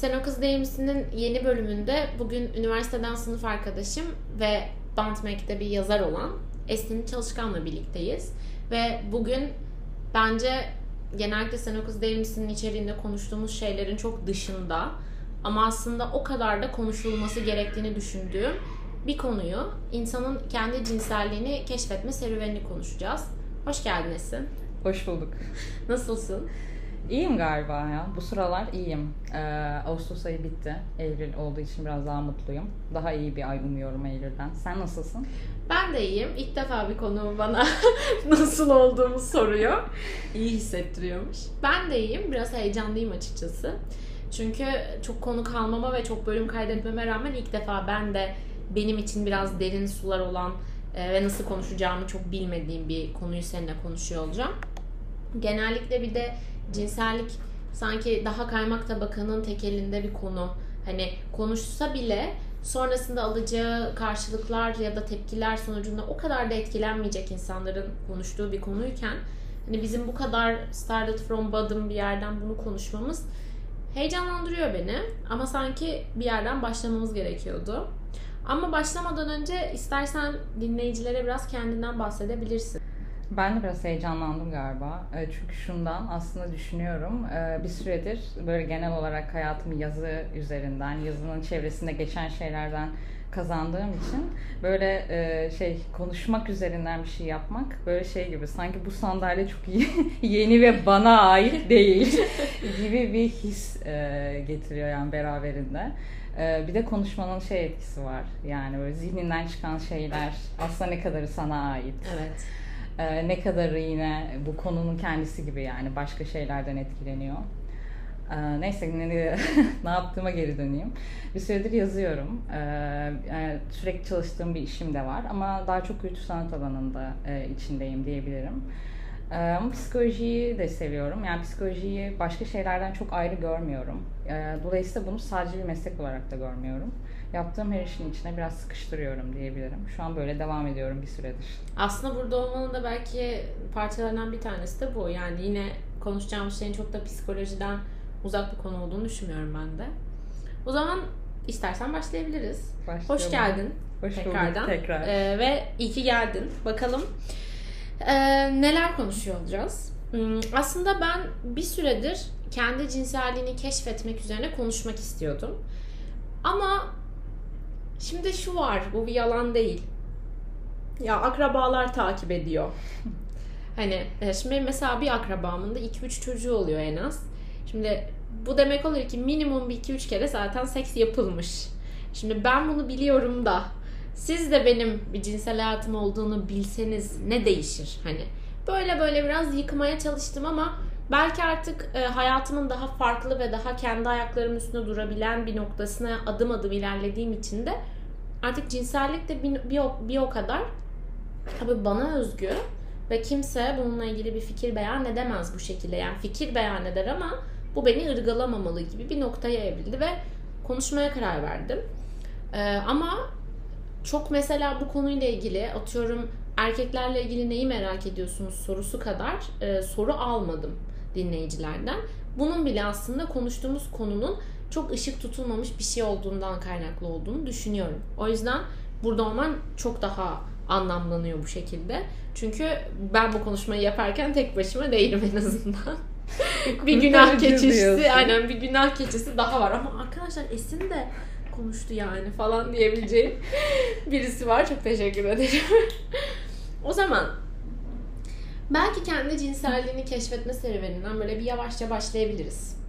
Sen 0.00 0.18
o 0.18 0.22
kız 0.22 0.42
değil 0.42 0.58
misin'in 0.58 1.06
yeni 1.16 1.44
bölümünde 1.44 2.08
bugün 2.18 2.52
üniversiteden 2.54 3.14
sınıf 3.14 3.44
arkadaşım 3.44 4.04
ve 4.40 4.68
Bant 4.96 5.24
bir 5.60 5.66
yazar 5.66 6.00
olan 6.00 6.30
Esin 6.68 7.06
Çalışkan'la 7.06 7.64
birlikteyiz. 7.64 8.32
Ve 8.70 9.02
bugün 9.12 9.48
bence 10.14 10.64
genellikle 11.16 11.58
Sen 11.58 11.76
o 11.76 11.84
kız 11.84 12.00
değil 12.00 12.18
misin'in 12.18 12.48
içeriğinde 12.48 12.96
konuştuğumuz 12.96 13.58
şeylerin 13.58 13.96
çok 13.96 14.26
dışında 14.26 14.90
ama 15.44 15.66
aslında 15.66 16.10
o 16.12 16.24
kadar 16.24 16.62
da 16.62 16.72
konuşulması 16.72 17.40
gerektiğini 17.40 17.94
düşündüğüm 17.94 18.52
bir 19.06 19.16
konuyu 19.16 19.70
insanın 19.92 20.40
kendi 20.48 20.84
cinselliğini 20.84 21.64
keşfetme 21.64 22.12
serüvenini 22.12 22.62
konuşacağız. 22.64 23.24
Hoş 23.64 23.84
geldin 23.84 24.10
Esin. 24.10 24.48
Hoş 24.82 25.06
bulduk. 25.06 25.32
Nasılsın? 25.88 26.50
İyiyim 27.10 27.36
galiba 27.36 27.72
ya. 27.72 28.06
Bu 28.16 28.20
sıralar 28.20 28.72
iyiyim. 28.72 29.14
Ee, 29.34 29.38
Ağustos 29.86 30.26
ayı 30.26 30.44
bitti. 30.44 30.76
Eylül 30.98 31.34
olduğu 31.34 31.60
için 31.60 31.84
biraz 31.84 32.06
daha 32.06 32.20
mutluyum. 32.20 32.70
Daha 32.94 33.12
iyi 33.12 33.36
bir 33.36 33.50
ay 33.50 33.58
umuyorum 33.58 34.06
Eylül'den. 34.06 34.50
Sen 34.54 34.80
nasılsın? 34.80 35.26
Ben 35.70 35.94
de 35.94 36.08
iyiyim. 36.08 36.28
İlk 36.36 36.56
defa 36.56 36.88
bir 36.88 36.96
konu 36.96 37.34
bana 37.38 37.66
nasıl 38.28 38.70
olduğumu 38.70 39.18
soruyor. 39.18 39.82
İyi 40.34 40.50
hissettiriyormuş. 40.50 41.38
Ben 41.62 41.90
de 41.90 42.00
iyiyim. 42.00 42.32
Biraz 42.32 42.52
heyecanlıyım 42.52 43.12
açıkçası. 43.12 43.76
Çünkü 44.30 44.64
çok 45.02 45.20
konu 45.20 45.44
kalmama 45.44 45.92
ve 45.92 46.04
çok 46.04 46.26
bölüm 46.26 46.48
kaydetmeme 46.48 47.06
rağmen 47.06 47.32
ilk 47.32 47.52
defa 47.52 47.84
ben 47.88 48.14
de 48.14 48.34
benim 48.76 48.98
için 48.98 49.26
biraz 49.26 49.60
derin 49.60 49.86
sular 49.86 50.20
olan 50.20 50.52
e, 50.96 51.12
ve 51.12 51.24
nasıl 51.24 51.44
konuşacağımı 51.44 52.06
çok 52.06 52.32
bilmediğim 52.32 52.88
bir 52.88 53.12
konuyu 53.12 53.42
seninle 53.42 53.72
konuşuyor 53.82 54.24
olacağım. 54.24 54.52
Genellikle 55.40 56.02
bir 56.02 56.14
de 56.14 56.34
cinsellik 56.72 57.30
sanki 57.72 58.22
daha 58.24 58.46
kaymak 58.46 58.88
tabakanın 58.88 59.42
tek 59.42 59.64
elinde 59.64 60.02
bir 60.02 60.12
konu. 60.12 60.48
Hani 60.84 61.12
konuşsa 61.32 61.94
bile 61.94 62.34
sonrasında 62.62 63.22
alacağı 63.22 63.94
karşılıklar 63.94 64.74
ya 64.74 64.96
da 64.96 65.04
tepkiler 65.04 65.56
sonucunda 65.56 66.02
o 66.08 66.16
kadar 66.16 66.50
da 66.50 66.54
etkilenmeyecek 66.54 67.32
insanların 67.32 67.86
konuştuğu 68.08 68.52
bir 68.52 68.60
konuyken 68.60 69.16
hani 69.66 69.82
bizim 69.82 70.08
bu 70.08 70.14
kadar 70.14 70.56
started 70.72 71.18
from 71.18 71.52
bottom 71.52 71.88
bir 71.88 71.94
yerden 71.94 72.40
bunu 72.40 72.56
konuşmamız 72.56 73.24
heyecanlandırıyor 73.94 74.74
beni. 74.74 74.96
Ama 75.30 75.46
sanki 75.46 76.06
bir 76.14 76.24
yerden 76.24 76.62
başlamamız 76.62 77.14
gerekiyordu. 77.14 77.88
Ama 78.46 78.72
başlamadan 78.72 79.28
önce 79.28 79.72
istersen 79.74 80.34
dinleyicilere 80.60 81.24
biraz 81.24 81.48
kendinden 81.48 81.98
bahsedebilirsin. 81.98 82.82
Ben 83.30 83.56
de 83.56 83.62
biraz 83.62 83.84
heyecanlandım 83.84 84.50
galiba. 84.50 85.06
E, 85.16 85.26
çünkü 85.32 85.54
şundan 85.54 86.06
aslında 86.10 86.52
düşünüyorum. 86.52 87.24
E, 87.24 87.60
bir 87.64 87.68
süredir 87.68 88.20
böyle 88.46 88.62
genel 88.62 88.92
olarak 88.92 89.34
hayatımı 89.34 89.74
yazı 89.74 90.24
üzerinden, 90.36 90.92
yazının 90.92 91.40
çevresinde 91.40 91.92
geçen 91.92 92.28
şeylerden 92.28 92.88
kazandığım 93.30 93.88
için 93.88 94.30
böyle 94.62 95.04
e, 95.08 95.50
şey 95.50 95.78
konuşmak 95.92 96.48
üzerinden 96.48 97.02
bir 97.02 97.08
şey 97.08 97.26
yapmak 97.26 97.86
böyle 97.86 98.04
şey 98.04 98.30
gibi 98.30 98.46
sanki 98.46 98.84
bu 98.86 98.90
sandalye 98.90 99.48
çok 99.48 99.68
iyi, 99.68 99.88
yeni 100.22 100.60
ve 100.60 100.86
bana 100.86 101.20
ait 101.20 101.70
değil 101.70 102.20
gibi 102.82 103.12
bir 103.12 103.28
his 103.28 103.82
getiriyor 104.46 104.88
yani 104.88 105.12
beraberinde. 105.12 105.92
bir 106.38 106.74
de 106.74 106.84
konuşmanın 106.84 107.38
şey 107.38 107.64
etkisi 107.64 108.04
var. 108.04 108.24
Yani 108.46 108.78
böyle 108.78 108.94
zihninden 108.94 109.46
çıkan 109.46 109.78
şeyler 109.78 110.32
aslında 110.58 110.90
ne 110.90 111.02
kadarı 111.02 111.28
sana 111.28 111.70
ait. 111.72 111.94
Evet 112.18 112.46
ee, 112.98 113.28
ne 113.28 113.40
kadarı 113.40 113.78
yine 113.78 114.26
bu 114.46 114.56
konunun 114.56 114.98
kendisi 114.98 115.44
gibi 115.44 115.62
yani 115.62 115.96
başka 115.96 116.24
şeylerden 116.24 116.76
etkileniyor. 116.76 117.36
Ee, 118.30 118.60
neyse 118.60 118.98
ne, 118.98 119.08
ne 119.84 119.90
yaptığıma 119.90 120.30
geri 120.30 120.58
döneyim. 120.58 120.92
Bir 121.34 121.40
süredir 121.40 121.72
yazıyorum. 121.72 122.42
Ee, 122.52 122.58
yani 123.30 123.58
sürekli 123.70 124.08
çalıştığım 124.08 124.54
bir 124.54 124.60
işim 124.60 124.94
de 124.94 125.02
var 125.02 125.22
ama 125.30 125.64
daha 125.66 125.84
çok 125.84 126.00
kültür 126.00 126.22
sanat 126.22 126.52
alanında 126.52 127.12
e, 127.26 127.48
içindeyim 127.56 128.04
diyebilirim. 128.04 128.64
Ama 129.30 129.70
psikolojiyi 129.70 130.58
de 130.58 130.68
seviyorum. 130.68 131.24
Yani 131.24 131.42
psikolojiyi 131.42 132.18
başka 132.18 132.44
şeylerden 132.44 132.92
çok 132.92 133.12
ayrı 133.12 133.34
görmüyorum. 133.34 134.02
Ee, 134.28 134.56
dolayısıyla 134.64 135.08
bunu 135.08 135.18
sadece 135.18 135.58
bir 135.58 135.64
meslek 135.64 136.00
olarak 136.00 136.30
da 136.30 136.36
görmüyorum 136.36 136.92
yaptığım 137.32 137.72
her 137.72 137.84
işin 137.84 138.10
içine 138.10 138.36
biraz 138.36 138.52
sıkıştırıyorum 138.52 139.36
diyebilirim. 139.36 139.88
Şu 139.96 140.02
an 140.02 140.16
böyle 140.16 140.38
devam 140.38 140.66
ediyorum 140.66 141.02
bir 141.02 141.06
süredir. 141.06 141.46
Aslında 141.76 142.16
burada 142.16 142.36
olmanın 142.36 142.74
da 142.74 142.84
belki 142.84 143.44
parçalarından 143.74 144.32
bir 144.32 144.40
tanesi 144.40 144.80
de 144.80 144.94
bu. 144.94 145.08
Yani 145.08 145.42
yine 145.42 145.66
konuşacağımız 146.00 146.58
şeyin 146.58 146.72
çok 146.72 146.92
da 146.92 147.04
psikolojiden 147.04 147.78
uzak 148.24 148.52
bir 148.52 148.62
konu 148.62 148.82
olduğunu 148.82 149.04
düşünmüyorum 149.04 149.54
ben 149.54 149.78
de. 149.78 149.90
O 150.66 150.72
zaman 150.72 151.00
istersen 151.46 151.92
başlayabiliriz. 151.92 152.74
Başlayalım. 152.80 153.08
Hoş 153.08 153.30
geldin. 153.30 153.74
Hoş 154.00 154.14
tekrardan. 154.14 154.54
bulduk 154.54 154.66
tekrar. 154.66 155.00
Ee, 155.00 155.38
ve 155.38 155.64
iyi 155.78 155.92
ki 155.92 156.02
geldin. 156.02 156.50
Bakalım 156.64 157.02
ee, 158.00 158.14
neler 158.60 158.96
konuşuyor 158.96 159.40
olacağız. 159.40 159.92
Hmm, 160.10 160.40
aslında 160.52 161.00
ben 161.00 161.20
bir 161.56 161.62
süredir 161.62 162.26
kendi 162.50 162.88
cinselliğini 162.88 163.56
keşfetmek 163.56 164.20
üzerine 164.20 164.56
konuşmak 164.56 164.96
istiyordum. 164.96 165.64
Ama 166.44 166.86
Şimdi 168.00 168.32
şu 168.32 168.54
var, 168.54 168.82
bu 168.92 169.06
bir 169.06 169.12
yalan 169.12 169.54
değil. 169.54 169.82
Ya 171.00 171.20
akrabalar 171.20 171.94
takip 171.94 172.30
ediyor. 172.30 172.70
hani 173.76 174.02
e, 174.20 174.34
şimdi 174.34 174.60
mesela 174.60 175.00
bir 175.00 175.14
akrabamın 175.14 175.74
da 175.74 175.78
2-3 175.78 176.20
çocuğu 176.20 176.54
oluyor 176.54 176.80
en 176.80 176.96
az. 176.96 177.22
Şimdi 177.70 178.08
bu 178.46 178.58
demek 178.58 178.86
oluyor 178.86 179.08
ki 179.08 179.18
minimum 179.18 179.68
bir 179.68 179.76
2-3 179.82 180.08
kere 180.08 180.28
zaten 180.28 180.64
seks 180.64 180.96
yapılmış. 180.96 181.66
Şimdi 182.12 182.44
ben 182.44 182.68
bunu 182.68 182.88
biliyorum 182.88 183.46
da 183.46 183.64
siz 184.14 184.50
de 184.50 184.66
benim 184.66 185.00
bir 185.12 185.22
cinsel 185.22 185.60
hayatım 185.60 185.94
olduğunu 185.94 186.48
bilseniz 186.48 187.22
ne 187.26 187.44
değişir? 187.44 188.00
Hani 188.04 188.24
böyle 188.68 189.00
böyle 189.00 189.24
biraz 189.24 189.54
yıkmaya 189.54 189.98
çalıştım 189.98 190.46
ama 190.46 190.78
belki 191.10 191.44
artık 191.44 191.90
e, 191.94 192.04
hayatımın 192.04 192.70
daha 192.70 192.86
farklı 192.86 193.38
ve 193.38 193.52
daha 193.52 193.76
kendi 193.76 194.08
ayaklarımın 194.08 194.56
üstünde 194.56 194.86
durabilen 194.86 195.46
bir 195.46 195.56
noktasına 195.56 196.18
adım 196.26 196.50
adım 196.50 196.72
ilerlediğim 196.72 197.32
için 197.32 197.66
de 197.66 197.72
artık 198.42 198.70
cinsellik 198.70 199.28
de 199.28 199.42
bir, 199.42 199.70
bir, 199.70 199.78
o, 199.78 199.96
bir 200.08 200.18
o 200.18 200.30
kadar 200.30 200.62
tabii 201.60 201.84
bana 201.84 202.14
özgü 202.14 202.50
ve 203.10 203.22
kimse 203.22 203.76
bununla 203.78 204.04
ilgili 204.04 204.34
bir 204.34 204.40
fikir 204.40 204.76
beyan 204.76 205.04
edemez 205.04 205.54
bu 205.54 205.58
şekilde. 205.58 205.96
Yani 205.96 206.18
fikir 206.18 206.54
beyan 206.54 206.86
eder 206.86 207.06
ama 207.06 207.38
bu 207.74 207.86
beni 207.86 208.10
ırgalamamalı 208.10 208.80
gibi 208.80 209.10
bir 209.10 209.20
noktaya 209.20 209.64
evrildi 209.64 210.00
ve 210.00 210.08
konuşmaya 210.64 211.12
karar 211.12 211.42
verdim. 211.42 211.78
Ee, 212.52 212.76
ama 212.76 213.30
çok 214.04 214.30
mesela 214.30 214.78
bu 214.80 214.88
konuyla 214.88 215.28
ilgili 215.28 215.70
atıyorum 215.72 216.28
erkeklerle 216.56 217.22
ilgili 217.22 217.50
neyi 217.50 217.66
merak 217.66 218.06
ediyorsunuz 218.06 218.54
sorusu 218.54 218.98
kadar 218.98 219.34
e, 219.60 219.82
soru 219.82 220.12
almadım 220.12 220.78
dinleyicilerden. 221.14 221.96
Bunun 222.38 222.66
bile 222.66 222.84
aslında 222.84 223.26
konuştuğumuz 223.26 223.90
konunun 223.90 224.36
çok 224.70 224.92
ışık 224.92 225.20
tutulmamış 225.22 225.78
bir 225.78 225.84
şey 225.84 226.02
olduğundan 226.02 226.60
kaynaklı 226.60 227.06
olduğunu 227.06 227.46
düşünüyorum. 227.46 227.98
O 228.18 228.28
yüzden 228.28 228.58
burada 229.02 229.22
olman 229.22 229.56
çok 229.76 230.02
daha 230.02 230.40
anlamlanıyor 230.68 231.42
bu 231.42 231.46
şekilde. 231.46 232.02
Çünkü 232.34 232.68
ben 233.14 233.32
bu 233.32 233.44
konuşmayı 233.44 233.82
yaparken 233.82 234.32
tek 234.32 234.56
başıma 234.56 234.92
değilim 234.92 235.30
en 235.32 235.36
azından. 235.36 235.96
bir 236.86 237.00
günah 237.00 237.38
keçisi, 237.38 238.12
aynen 238.12 238.48
bir 238.48 238.54
günah 238.54 238.94
keçisi 238.94 239.36
daha 239.36 239.60
var 239.60 239.70
ama 239.70 240.02
arkadaşlar 240.02 240.44
Esin 240.50 240.80
de 240.80 241.08
konuştu 241.56 241.94
yani 241.94 242.30
falan 242.30 242.72
diyebileceğim 242.72 243.32
birisi 244.10 244.46
var. 244.46 244.68
Çok 244.68 244.84
teşekkür 244.84 245.24
ederim. 245.24 245.60
o 246.84 246.92
zaman 246.92 247.26
belki 248.70 249.02
kendi 249.02 249.38
cinselliğini 249.38 250.04
keşfetme 250.04 250.52
serüveninden 250.52 251.20
böyle 251.20 251.38
bir 251.38 251.44
yavaşça 251.44 251.90
başlayabiliriz. 251.90 252.80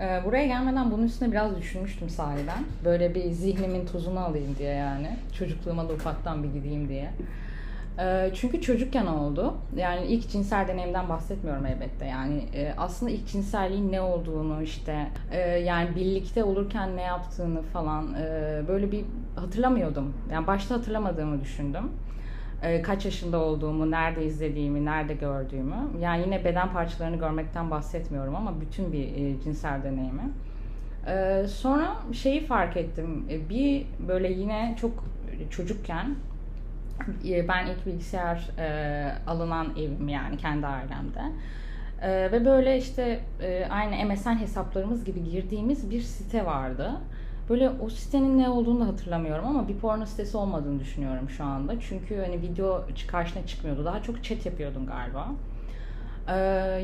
Ee, 0.00 0.22
buraya 0.24 0.46
gelmeden 0.46 0.90
bunun 0.90 1.02
üstüne 1.02 1.32
biraz 1.32 1.56
düşünmüştüm 1.56 2.10
sahiden. 2.10 2.64
Böyle 2.84 3.14
bir 3.14 3.30
zihnimin 3.30 3.86
tozunu 3.86 4.20
alayım 4.20 4.56
diye 4.58 4.74
yani. 4.74 5.16
Çocukluğuma 5.38 5.88
da 5.88 5.92
ufaktan 5.92 6.42
bir 6.42 6.48
gideyim 6.48 6.88
diye. 6.88 7.10
Ee, 7.98 8.30
çünkü 8.34 8.60
çocukken 8.60 9.06
oldu. 9.06 9.54
Yani 9.76 10.06
ilk 10.06 10.28
cinsel 10.28 10.68
deneyimden 10.68 11.08
bahsetmiyorum 11.08 11.66
elbette. 11.66 12.06
Yani 12.06 12.44
e, 12.54 12.74
aslında 12.78 13.12
ilk 13.12 13.28
cinselliğin 13.28 13.92
ne 13.92 14.00
olduğunu 14.00 14.62
işte 14.62 15.08
e, 15.32 15.40
yani 15.40 15.96
birlikte 15.96 16.44
olurken 16.44 16.96
ne 16.96 17.02
yaptığını 17.02 17.62
falan 17.62 18.14
e, 18.14 18.62
böyle 18.68 18.92
bir 18.92 19.04
hatırlamıyordum. 19.36 20.14
Yani 20.32 20.46
başta 20.46 20.74
hatırlamadığımı 20.74 21.40
düşündüm. 21.40 21.90
E, 22.62 22.82
kaç 22.82 23.04
yaşında 23.04 23.38
olduğumu, 23.38 23.90
nerede 23.90 24.24
izlediğimi, 24.24 24.84
nerede 24.84 25.14
gördüğümü. 25.14 25.76
Yani 26.00 26.22
yine 26.22 26.44
beden 26.44 26.72
parçalarını 26.72 27.16
görmekten 27.16 27.70
bahsetmiyorum 27.70 28.36
ama 28.36 28.60
bütün 28.60 28.92
bir 28.92 29.04
e, 29.04 29.40
cinsel 29.40 29.82
deneyimi. 29.82 30.30
E, 31.06 31.46
sonra 31.48 31.96
şeyi 32.12 32.46
fark 32.46 32.76
ettim. 32.76 33.24
Bir 33.50 33.86
böyle 34.08 34.32
yine 34.32 34.76
çok 34.80 35.04
çocukken 35.50 36.14
ben 37.48 37.66
ilk 37.66 37.86
bilgisayar 37.86 38.50
alınan 39.26 39.66
evim 39.78 40.08
yani 40.08 40.36
kendi 40.36 40.66
ailemde. 40.66 41.22
Ve 42.32 42.44
böyle 42.44 42.78
işte 42.78 43.20
aynı 43.70 44.12
MSN 44.12 44.40
hesaplarımız 44.40 45.04
gibi 45.04 45.24
girdiğimiz 45.24 45.90
bir 45.90 46.00
site 46.00 46.46
vardı. 46.46 46.92
Böyle 47.50 47.70
o 47.70 47.90
sitenin 47.90 48.38
ne 48.38 48.48
olduğunu 48.48 48.80
da 48.80 48.86
hatırlamıyorum 48.86 49.46
ama 49.46 49.68
bir 49.68 49.76
porno 49.76 50.06
sitesi 50.06 50.36
olmadığını 50.36 50.80
düşünüyorum 50.80 51.30
şu 51.30 51.44
anda. 51.44 51.80
Çünkü 51.80 52.16
hani 52.16 52.42
video 52.42 52.84
karşına 53.08 53.46
çıkmıyordu. 53.46 53.84
Daha 53.84 54.02
çok 54.02 54.24
chat 54.24 54.46
yapıyordun 54.46 54.86
galiba. 54.86 55.28
Ee, 56.28 56.34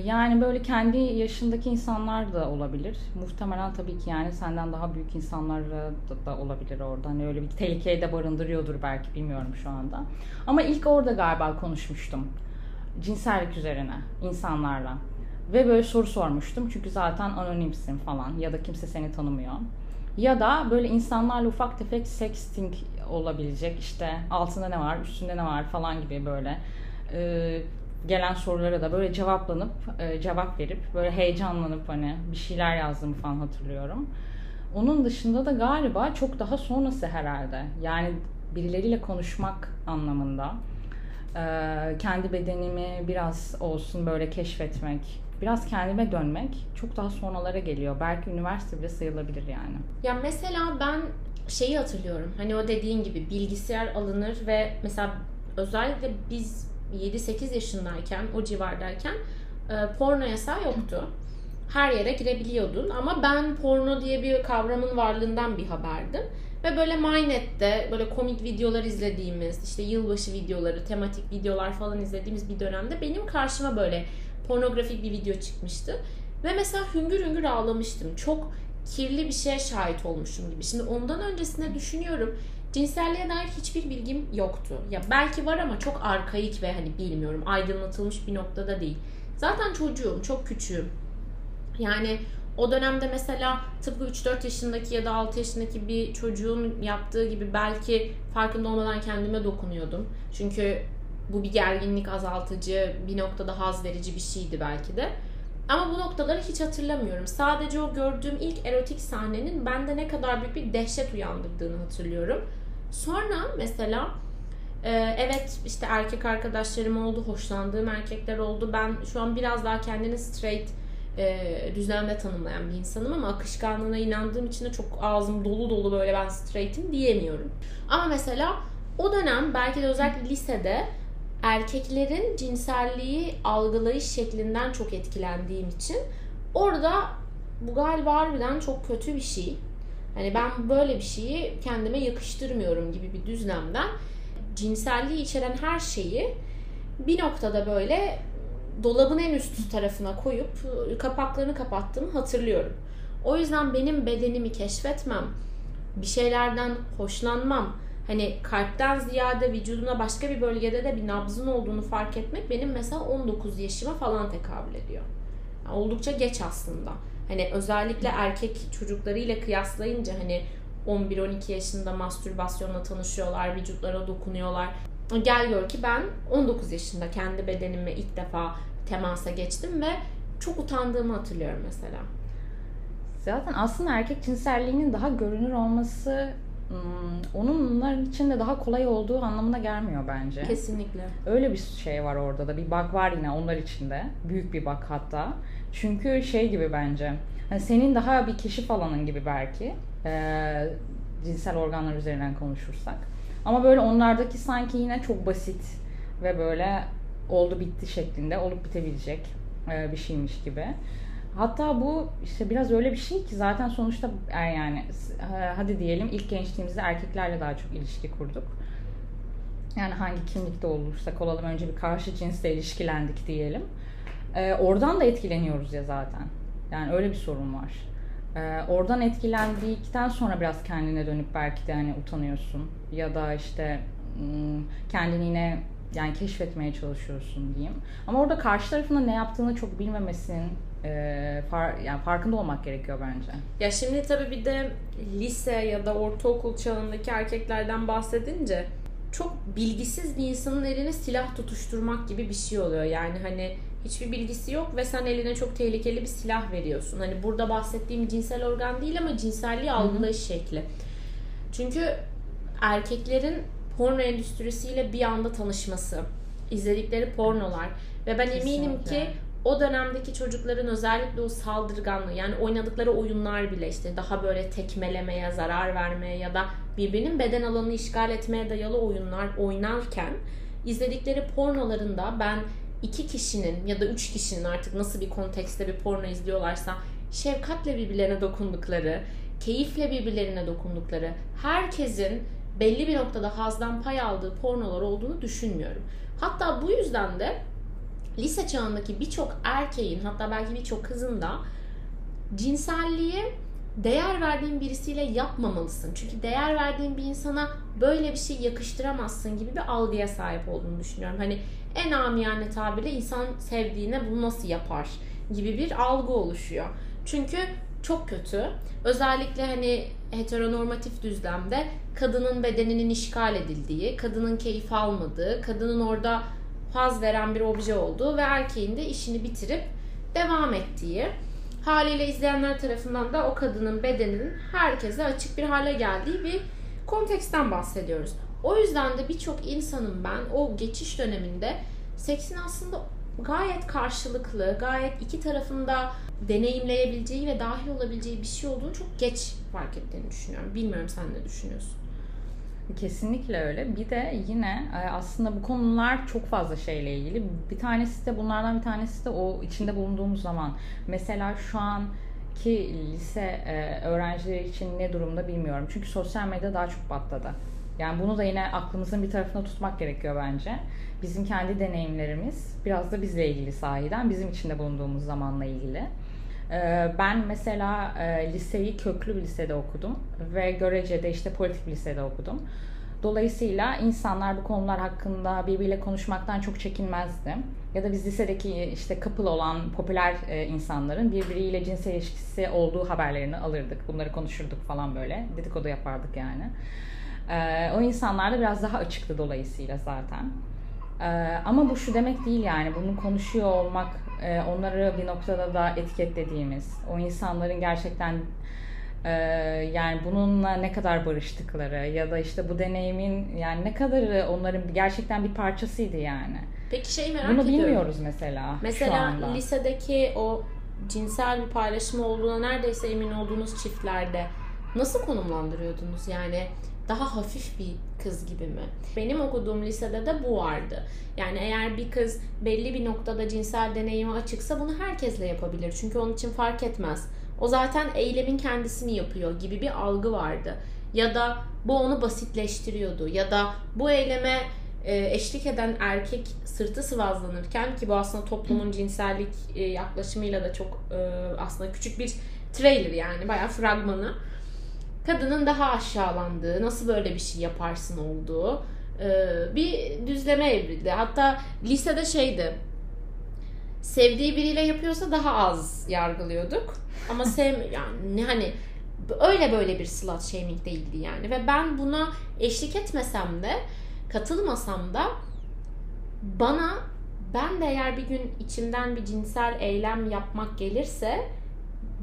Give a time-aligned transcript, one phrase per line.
[0.05, 2.97] yani böyle kendi yaşındaki insanlar da olabilir.
[3.21, 5.91] Muhtemelen tabii ki yani senden daha büyük insanlar da,
[6.27, 7.09] da olabilir orada.
[7.09, 10.03] Hani öyle bir tehlikeyi de barındırıyordur belki bilmiyorum şu anda.
[10.47, 12.29] Ama ilk orada galiba konuşmuştum.
[13.01, 14.95] Cinsellik üzerine insanlarla.
[15.53, 16.69] Ve böyle soru sormuştum.
[16.73, 19.53] Çünkü zaten anonimsin falan ya da kimse seni tanımıyor.
[20.17, 22.75] Ya da böyle insanlarla ufak tefek sexting
[23.11, 26.59] olabilecek işte altında ne var, üstünde ne var falan gibi böyle
[27.13, 27.63] e,
[28.09, 33.37] gelen sorulara da böyle cevaplanıp e, cevap verip böyle heyecanlanıp hani bir şeyler yazdığımı falan
[33.37, 34.07] hatırlıyorum.
[34.75, 37.65] Onun dışında da galiba çok daha sonrası herhalde.
[37.83, 38.13] Yani
[38.55, 40.55] birileriyle konuşmak anlamında.
[41.37, 47.97] E, kendi bedenimi biraz olsun böyle keşfetmek, biraz kendime dönmek çok daha sonralara geliyor.
[48.01, 49.77] Belki üniversite bile sayılabilir yani.
[50.03, 51.01] Ya mesela ben
[51.49, 52.33] şeyi hatırlıyorum.
[52.37, 55.15] Hani o dediğin gibi bilgisayar alınır ve mesela
[55.57, 59.15] özellikle biz 7-8 yaşındayken, o civardayken
[59.71, 61.11] e, porno yasağı yoktu.
[61.73, 66.23] Her yere girebiliyordun ama ben porno diye bir kavramın varlığından bir haberdim.
[66.65, 72.61] Ve böyle MyNet'te böyle komik videolar izlediğimiz, işte yılbaşı videoları, tematik videolar falan izlediğimiz bir
[72.61, 74.05] dönemde benim karşıma böyle
[74.49, 76.01] pornografik bir video çıkmıştı.
[76.45, 78.17] Ve mesela hüngür hüngür ağlamıştım.
[78.17, 78.53] Çok
[78.97, 80.65] kirli bir şeye şahit olmuşum gibi.
[80.65, 82.39] Şimdi ondan öncesine düşünüyorum.
[82.73, 84.75] Cinselliğe dair hiçbir bilgim yoktu.
[84.91, 88.97] Ya belki var ama çok arkaik ve hani bilmiyorum aydınlatılmış bir noktada değil.
[89.37, 90.89] Zaten çocuğum, çok küçüğüm.
[91.79, 92.19] Yani
[92.57, 98.13] o dönemde mesela tıpkı 3-4 yaşındaki ya da 6 yaşındaki bir çocuğun yaptığı gibi belki
[98.35, 100.09] farkında olmadan kendime dokunuyordum.
[100.33, 100.83] Çünkü
[101.33, 105.09] bu bir gerginlik azaltıcı, bir noktada haz verici bir şeydi belki de.
[105.69, 107.27] Ama bu noktaları hiç hatırlamıyorum.
[107.27, 112.45] Sadece o gördüğüm ilk erotik sahnenin bende ne kadar büyük bir dehşet uyandırdığını hatırlıyorum.
[112.91, 114.09] Sonra mesela
[114.85, 118.71] e, evet işte erkek arkadaşlarım oldu, hoşlandığım erkekler oldu.
[118.73, 120.69] Ben şu an biraz daha kendini straight
[121.19, 126.13] e, düzlemde tanımlayan bir insanım ama akışkanlığına inandığım için de çok ağzım dolu dolu böyle
[126.13, 127.53] ben straight'im diyemiyorum.
[127.89, 128.57] Ama mesela
[128.99, 130.87] o dönem belki de özellikle lisede
[131.43, 135.97] erkeklerin cinselliği algılayış şeklinden çok etkilendiğim için
[136.55, 136.93] orada
[137.61, 139.57] bu galiba harbiden çok kötü bir şey.
[140.15, 143.89] Hani ben böyle bir şeyi kendime yakıştırmıyorum gibi bir düzlemden
[144.57, 146.35] cinselliği içeren her şeyi
[147.07, 148.19] bir noktada böyle
[148.83, 150.51] dolabın en üst tarafına koyup
[150.99, 152.73] kapaklarını kapattığımı hatırlıyorum.
[153.25, 155.25] O yüzden benim bedenimi keşfetmem,
[155.97, 157.77] bir şeylerden hoşlanmam,
[158.07, 163.01] hani kalpten ziyade vücuduna başka bir bölgede de bir nabzın olduğunu fark etmek benim mesela
[163.01, 165.03] 19 yaşıma falan tekabül ediyor.
[165.65, 166.93] Yani oldukça geç aslında.
[167.29, 170.43] Hani özellikle erkek çocuklarıyla kıyaslayınca hani
[170.87, 174.69] 11-12 yaşında mastürbasyonla tanışıyorlar, vücutlara dokunuyorlar.
[175.23, 178.57] Gel gör ki ben 19 yaşında kendi bedenime ilk defa
[178.89, 179.91] temasa geçtim ve
[180.41, 181.99] çok utandığımı hatırlıyorum mesela.
[183.25, 186.33] Zaten aslında erkek cinselliğinin daha görünür olması
[186.73, 190.43] Hmm, onunlar için de daha kolay olduğu anlamına gelmiyor bence.
[190.43, 191.01] Kesinlikle.
[191.27, 194.05] Öyle bir şey var orada da bir bug var yine onlar içinde.
[194.29, 195.33] Büyük bir bug hatta.
[195.73, 197.13] Çünkü şey gibi bence.
[197.49, 199.75] Hani senin daha bir keşif alanın gibi belki.
[200.05, 200.69] E,
[201.25, 202.97] cinsel organlar üzerinden konuşursak.
[203.45, 205.63] Ama böyle onlardaki sanki yine çok basit
[206.23, 206.85] ve böyle
[207.29, 209.27] oldu bitti şeklinde olup bitebilecek
[209.93, 210.67] bir şeymiş gibi.
[211.37, 214.85] Hatta bu işte biraz öyle bir şey ki zaten sonuçta yani
[215.57, 218.57] hadi diyelim ilk gençliğimizde erkeklerle daha çok ilişki kurduk.
[219.77, 223.63] Yani hangi kimlikte olursak olalım önce bir karşı cinsle ilişkilendik diyelim.
[224.35, 226.23] Ee, oradan da etkileniyoruz ya zaten.
[226.71, 227.73] Yani öyle bir sorun var.
[228.37, 232.71] Ee, oradan etkilendikten sonra biraz kendine dönüp belki de hani utanıyorsun.
[232.93, 233.81] Ya da işte
[234.89, 235.63] kendini yine
[235.95, 237.75] yani keşfetmeye çalışıyorsun diyeyim.
[238.07, 240.43] Ama orada karşı tarafında ne yaptığını çok bilmemesin,
[240.85, 243.31] e, far, yani farkında olmak gerekiyor bence.
[243.61, 244.71] Ya şimdi tabii bir de
[245.19, 248.67] lise ya da ortaokul çağındaki erkeklerden bahsedince
[249.13, 252.85] çok bilgisiz bir insanın eline silah tutuşturmak gibi bir şey oluyor.
[252.85, 256.99] Yani hani hiçbir bilgisi yok ve sen eline çok tehlikeli bir silah veriyorsun.
[256.99, 260.63] Hani burada bahsettiğim cinsel organ değil ama cinselliği algılayış şekli.
[261.53, 261.97] Çünkü
[262.61, 263.43] erkeklerin
[263.79, 266.01] porno endüstrisiyle bir anda tanışması,
[266.51, 267.69] izledikleri pornolar
[268.07, 268.55] ve ben Kesinlikle.
[268.55, 269.07] eminim ki
[269.45, 275.75] o dönemdeki çocukların özellikle o saldırganlığı yani oynadıkları oyunlar bile işte daha böyle tekmelemeye, zarar
[275.75, 276.47] vermeye ya da
[276.77, 280.13] birbirinin beden alanını işgal etmeye dayalı oyunlar oynarken
[280.67, 282.39] izledikleri pornolarında ben
[282.83, 286.75] iki kişinin ya da üç kişinin artık nasıl bir kontekste bir porno izliyorlarsa
[287.13, 289.03] şefkatle birbirlerine dokundukları,
[289.41, 291.11] keyifle birbirlerine dokundukları,
[291.43, 292.23] herkesin
[292.61, 295.83] belli bir noktada hazdan pay aldığı pornolar olduğunu düşünmüyorum.
[296.21, 297.37] Hatta bu yüzden de
[298.19, 301.39] lise çağındaki birçok erkeğin hatta belki birçok kızın da
[302.35, 303.23] cinselliği
[303.77, 305.95] değer verdiğin birisiyle yapmamalısın.
[305.95, 307.49] Çünkü değer verdiğin bir insana
[307.81, 311.19] böyle bir şey yakıştıramazsın gibi bir algıya sahip olduğunu düşünüyorum.
[311.19, 311.39] Hani
[311.75, 314.89] en amiyane tabirle insan sevdiğine bunu nasıl yapar
[315.35, 316.67] gibi bir algı oluşuyor.
[317.05, 317.37] Çünkü
[317.83, 318.51] çok kötü.
[318.85, 326.23] Özellikle hani heteronormatif düzlemde kadının bedeninin işgal edildiği, kadının keyif almadığı, kadının orada
[326.75, 329.65] haz veren bir obje olduğu ve erkeğin de işini bitirip
[330.15, 331.09] devam ettiği.
[331.65, 336.43] Haliyle izleyenler tarafından da o kadının bedeninin herkese açık bir hale geldiği bir
[336.87, 338.13] konteksten bahsediyoruz.
[338.43, 341.57] O yüzden de birçok insanın ben o geçiş döneminde
[341.97, 342.81] seksin aslında
[343.19, 345.93] gayet karşılıklı, gayet iki tarafında
[346.29, 350.55] deneyimleyebileceği ve dahil olabileceği bir şey olduğunu çok geç fark ettiğini düşünüyorum.
[350.55, 351.82] Bilmiyorum sen ne düşünüyorsun?
[352.77, 353.77] Kesinlikle öyle.
[353.77, 357.25] Bir de yine e, aslında bu konular çok fazla şeyle ilgili.
[357.51, 360.57] Bir tanesi de bunlardan bir tanesi de o içinde bulunduğumuz zaman.
[360.87, 365.67] Mesela şu anki lise e, öğrencileri için ne durumda bilmiyorum.
[365.73, 367.35] Çünkü sosyal medya daha çok patladı.
[367.79, 370.59] Yani bunu da yine aklımızın bir tarafına tutmak gerekiyor bence.
[371.03, 375.83] Bizim kendi deneyimlerimiz biraz da bizle ilgili sahiden, bizim içinde bulunduğumuz zamanla ilgili.
[376.53, 379.99] Ee, ben mesela e, liseyi köklü bir lisede okudum
[380.35, 382.43] ve görecede işte politik bir lisede okudum.
[383.03, 387.37] Dolayısıyla insanlar bu konular hakkında birbiriyle konuşmaktan çok çekinmezdi.
[387.75, 393.37] Ya da biz lisedeki işte couple olan popüler e, insanların birbiriyle cinsel ilişkisi olduğu haberlerini
[393.37, 393.89] alırdık.
[393.89, 395.27] Bunları konuşurduk falan böyle.
[395.37, 396.51] Dedikodu yapardık yani.
[397.31, 400.33] Ee, o insanlar da biraz daha açıktı dolayısıyla zaten.
[401.03, 403.89] Ee, ama bu şu demek değil yani bunu konuşuyor olmak
[404.23, 408.15] e, onları bir noktada da etiketlediğimiz o insanların gerçekten
[409.05, 409.11] e,
[409.73, 415.25] yani bununla ne kadar barıştıkları ya da işte bu deneyimin yani ne kadar onların gerçekten
[415.25, 416.39] bir parçasıydı yani.
[416.71, 417.65] Peki şey merak Bunu ediyorum.
[417.65, 418.57] bilmiyoruz mesela.
[418.63, 420.43] Mesela lisedeki o
[420.89, 424.27] cinsel bir paylaşım olduğuna neredeyse emin olduğunuz çiftlerde
[424.77, 426.09] nasıl konumlandırıyordunuz?
[426.09, 426.47] Yani
[426.93, 428.63] daha hafif bir kız gibi mi?
[428.97, 430.83] Benim okuduğum lisede de bu vardı.
[431.17, 435.75] Yani eğer bir kız belli bir noktada cinsel deneyime açıksa bunu herkesle yapabilir.
[435.81, 437.09] Çünkü onun için fark etmez.
[437.41, 440.57] O zaten eylemin kendisini yapıyor gibi bir algı vardı.
[440.95, 443.09] Ya da bu onu basitleştiriyordu.
[443.09, 444.39] Ya da bu eyleme
[444.85, 450.85] e, eşlik eden erkek sırtı sıvazlanırken ki bu aslında toplumun cinsellik e, yaklaşımıyla da çok
[450.91, 450.97] e,
[451.39, 452.13] aslında küçük bir
[452.53, 454.15] trailer yani bayağı fragmanı
[455.07, 458.65] kadının daha aşağılandığı, nasıl böyle bir şey yaparsın olduğu
[459.01, 459.09] e,
[459.55, 460.91] bir düzleme evrildi.
[460.91, 462.59] Hatta lisede şeydi,
[463.83, 466.75] sevdiği biriyle yapıyorsa daha az yargılıyorduk.
[467.11, 468.53] Ama sev yani hani
[469.21, 471.31] öyle böyle bir slut shaming değildi yani.
[471.31, 473.53] Ve ben buna eşlik etmesem de
[474.13, 475.07] katılmasam da
[476.23, 476.79] bana
[477.35, 481.29] ben de eğer bir gün içimden bir cinsel eylem yapmak gelirse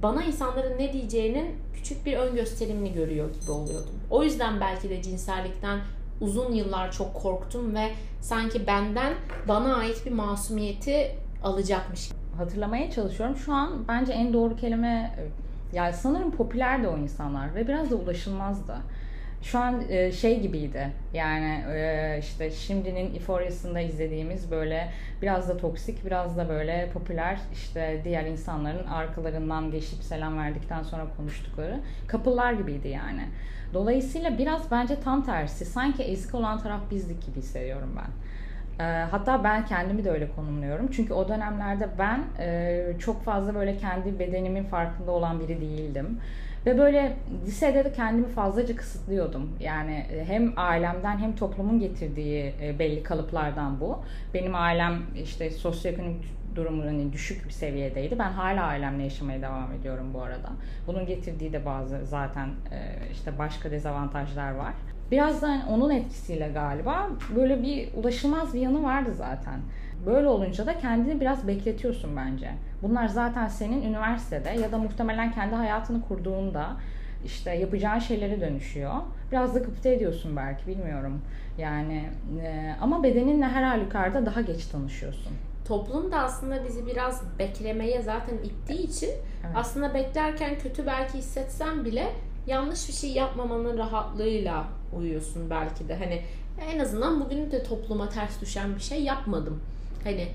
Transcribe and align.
bana 0.01 0.23
insanların 0.23 0.79
ne 0.79 0.93
diyeceğinin 0.93 1.55
küçük 1.73 2.05
bir 2.05 2.17
ön 2.17 2.35
gösterimini 2.35 2.93
görüyor 2.93 3.29
gibi 3.41 3.51
oluyordum. 3.51 3.93
O 4.09 4.23
yüzden 4.23 4.61
belki 4.61 4.89
de 4.89 5.01
cinsellikten 5.01 5.79
uzun 6.21 6.53
yıllar 6.53 6.91
çok 6.91 7.13
korktum 7.13 7.75
ve 7.75 7.91
sanki 8.21 8.67
benden 8.67 9.13
bana 9.47 9.75
ait 9.75 10.05
bir 10.05 10.11
masumiyeti 10.11 11.15
alacakmış. 11.43 12.11
Hatırlamaya 12.37 12.91
çalışıyorum. 12.91 13.35
Şu 13.35 13.53
an 13.53 13.87
bence 13.87 14.13
en 14.13 14.33
doğru 14.33 14.55
kelime 14.55 15.15
yani 15.73 15.93
sanırım 15.93 16.31
popüler 16.31 16.83
de 16.83 16.87
o 16.87 16.97
insanlar 16.97 17.55
ve 17.55 17.67
biraz 17.67 17.91
da 17.91 17.95
ulaşılmaz 17.95 18.67
da. 18.67 18.77
Şu 19.41 19.59
an 19.59 19.81
e, 19.89 20.11
şey 20.11 20.39
gibiydi 20.39 20.91
yani 21.13 21.63
e, 21.73 22.17
işte 22.19 22.51
şimdinin 22.51 23.15
Euphoria'sında 23.15 23.79
izlediğimiz 23.79 24.51
böyle 24.51 24.89
biraz 25.21 25.49
da 25.49 25.57
toksik 25.57 26.05
biraz 26.05 26.37
da 26.37 26.49
böyle 26.49 26.89
popüler 26.93 27.39
işte 27.53 28.01
diğer 28.03 28.25
insanların 28.25 28.87
arkalarından 28.87 29.71
geçip 29.71 30.03
selam 30.03 30.37
verdikten 30.37 30.83
sonra 30.83 31.05
konuştukları 31.17 31.79
kapılar 32.07 32.53
gibiydi 32.53 32.87
yani. 32.87 33.21
Dolayısıyla 33.73 34.37
biraz 34.37 34.71
bence 34.71 34.99
tam 34.99 35.25
tersi 35.25 35.65
sanki 35.65 36.03
ezik 36.03 36.35
olan 36.35 36.59
taraf 36.59 36.81
bizdik 36.91 37.25
gibi 37.25 37.37
hissediyorum 37.37 37.97
ben. 37.97 38.09
E, 38.85 39.05
hatta 39.11 39.43
ben 39.43 39.65
kendimi 39.65 40.03
de 40.03 40.11
öyle 40.11 40.29
konumluyorum. 40.35 40.89
Çünkü 40.91 41.13
o 41.13 41.29
dönemlerde 41.29 41.89
ben 41.99 42.23
çok 42.99 43.23
fazla 43.23 43.55
böyle 43.55 43.77
kendi 43.77 44.19
bedenimin 44.19 44.63
farkında 44.63 45.11
olan 45.11 45.39
biri 45.39 45.61
değildim. 45.61 46.19
Ve 46.65 46.77
böyle 46.77 47.15
lisede 47.45 47.85
de 47.85 47.91
kendimi 47.91 48.27
fazlaca 48.27 48.75
kısıtlıyordum. 48.75 49.49
Yani 49.59 50.05
e, 50.13 50.25
hem 50.25 50.53
ailemden 50.55 51.17
hem 51.17 51.35
toplumun 51.35 51.79
getirdiği 51.79 52.53
e, 52.61 52.79
belli 52.79 53.03
kalıplardan 53.03 53.79
bu. 53.79 53.99
Benim 54.33 54.55
ailem 54.55 55.01
işte 55.15 55.51
sosyoekonomik 55.51 56.39
durumu 56.55 56.85
hani 56.85 57.13
düşük 57.13 57.45
bir 57.45 57.51
seviyedeydi. 57.51 58.19
Ben 58.19 58.31
hala 58.31 58.63
ailemle 58.63 59.03
yaşamaya 59.03 59.41
devam 59.41 59.71
ediyorum 59.73 60.13
bu 60.13 60.21
arada. 60.21 60.49
Bunun 60.87 61.05
getirdiği 61.05 61.53
de 61.53 61.65
bazı 61.65 62.05
zaten 62.05 62.47
e, 62.47 62.77
işte 63.11 63.37
başka 63.37 63.71
dezavantajlar 63.71 64.51
var. 64.51 64.73
Biraz 65.11 65.41
da 65.41 65.61
onun 65.69 65.89
etkisiyle 65.89 66.49
galiba 66.53 67.09
böyle 67.35 67.63
bir 67.63 67.93
ulaşılmaz 67.93 68.53
bir 68.53 68.59
yanı 68.59 68.83
vardı 68.83 69.13
zaten. 69.13 69.59
Böyle 70.05 70.27
olunca 70.27 70.67
da 70.67 70.77
kendini 70.77 71.21
biraz 71.21 71.47
bekletiyorsun 71.47 72.17
bence. 72.17 72.51
Bunlar 72.81 73.07
zaten 73.07 73.47
senin 73.47 73.81
üniversitede 73.81 74.49
ya 74.49 74.71
da 74.71 74.77
muhtemelen 74.77 75.31
kendi 75.31 75.55
hayatını 75.55 76.01
kurduğunda 76.01 76.77
işte 77.25 77.51
yapacağın 77.51 77.99
şeylere 77.99 78.41
dönüşüyor. 78.41 78.93
Biraz 79.31 79.55
da 79.55 79.59
gıpta 79.59 79.89
ediyorsun 79.89 80.35
belki 80.35 80.67
bilmiyorum. 80.67 81.21
Yani 81.57 82.09
e, 82.41 82.75
ama 82.81 83.03
bedeninle 83.03 83.45
her 83.45 83.63
halükarda 83.63 84.25
daha 84.25 84.41
geç 84.41 84.65
tanışıyorsun. 84.65 85.33
Toplum 85.67 86.11
da 86.11 86.19
aslında 86.19 86.65
bizi 86.65 86.87
biraz 86.87 87.23
beklemeye 87.39 88.01
zaten 88.01 88.35
ittiği 88.37 88.81
için 88.81 89.09
evet. 89.09 89.55
aslında 89.55 89.93
beklerken 89.93 90.59
kötü 90.59 90.85
belki 90.85 91.17
hissetsen 91.17 91.85
bile 91.85 92.07
yanlış 92.47 92.87
bir 92.87 92.93
şey 92.93 93.11
yapmamanın 93.11 93.77
rahatlığıyla 93.77 94.65
uyuyorsun 94.97 95.49
belki 95.49 95.87
de. 95.87 95.95
Hani 95.95 96.21
en 96.73 96.79
azından 96.79 97.21
bugün 97.21 97.51
de 97.51 97.63
topluma 97.63 98.09
ters 98.09 98.41
düşen 98.41 98.75
bir 98.75 98.81
şey 98.81 99.03
yapmadım. 99.03 99.61
Hani 100.03 100.27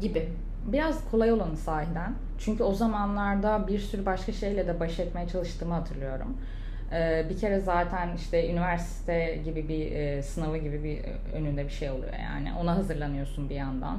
gibi. 0.00 0.28
Biraz 0.66 1.10
kolay 1.10 1.32
olanı 1.32 1.56
sahiden. 1.56 2.14
Çünkü 2.38 2.62
o 2.62 2.74
zamanlarda 2.74 3.68
bir 3.68 3.78
sürü 3.78 4.06
başka 4.06 4.32
şeyle 4.32 4.66
de 4.66 4.80
baş 4.80 4.98
etmeye 4.98 5.28
çalıştığımı 5.28 5.74
hatırlıyorum. 5.74 6.36
Ee, 6.92 7.26
bir 7.30 7.38
kere 7.38 7.60
zaten 7.60 8.16
işte 8.16 8.50
üniversite 8.50 9.40
gibi 9.44 9.68
bir 9.68 9.92
e, 9.92 10.22
sınavı 10.22 10.56
gibi 10.56 10.84
bir 10.84 11.00
önünde 11.32 11.64
bir 11.64 11.70
şey 11.70 11.90
oluyor 11.90 12.12
yani. 12.22 12.52
Ona 12.60 12.76
hazırlanıyorsun 12.76 13.50
bir 13.50 13.54
yandan. 13.54 13.98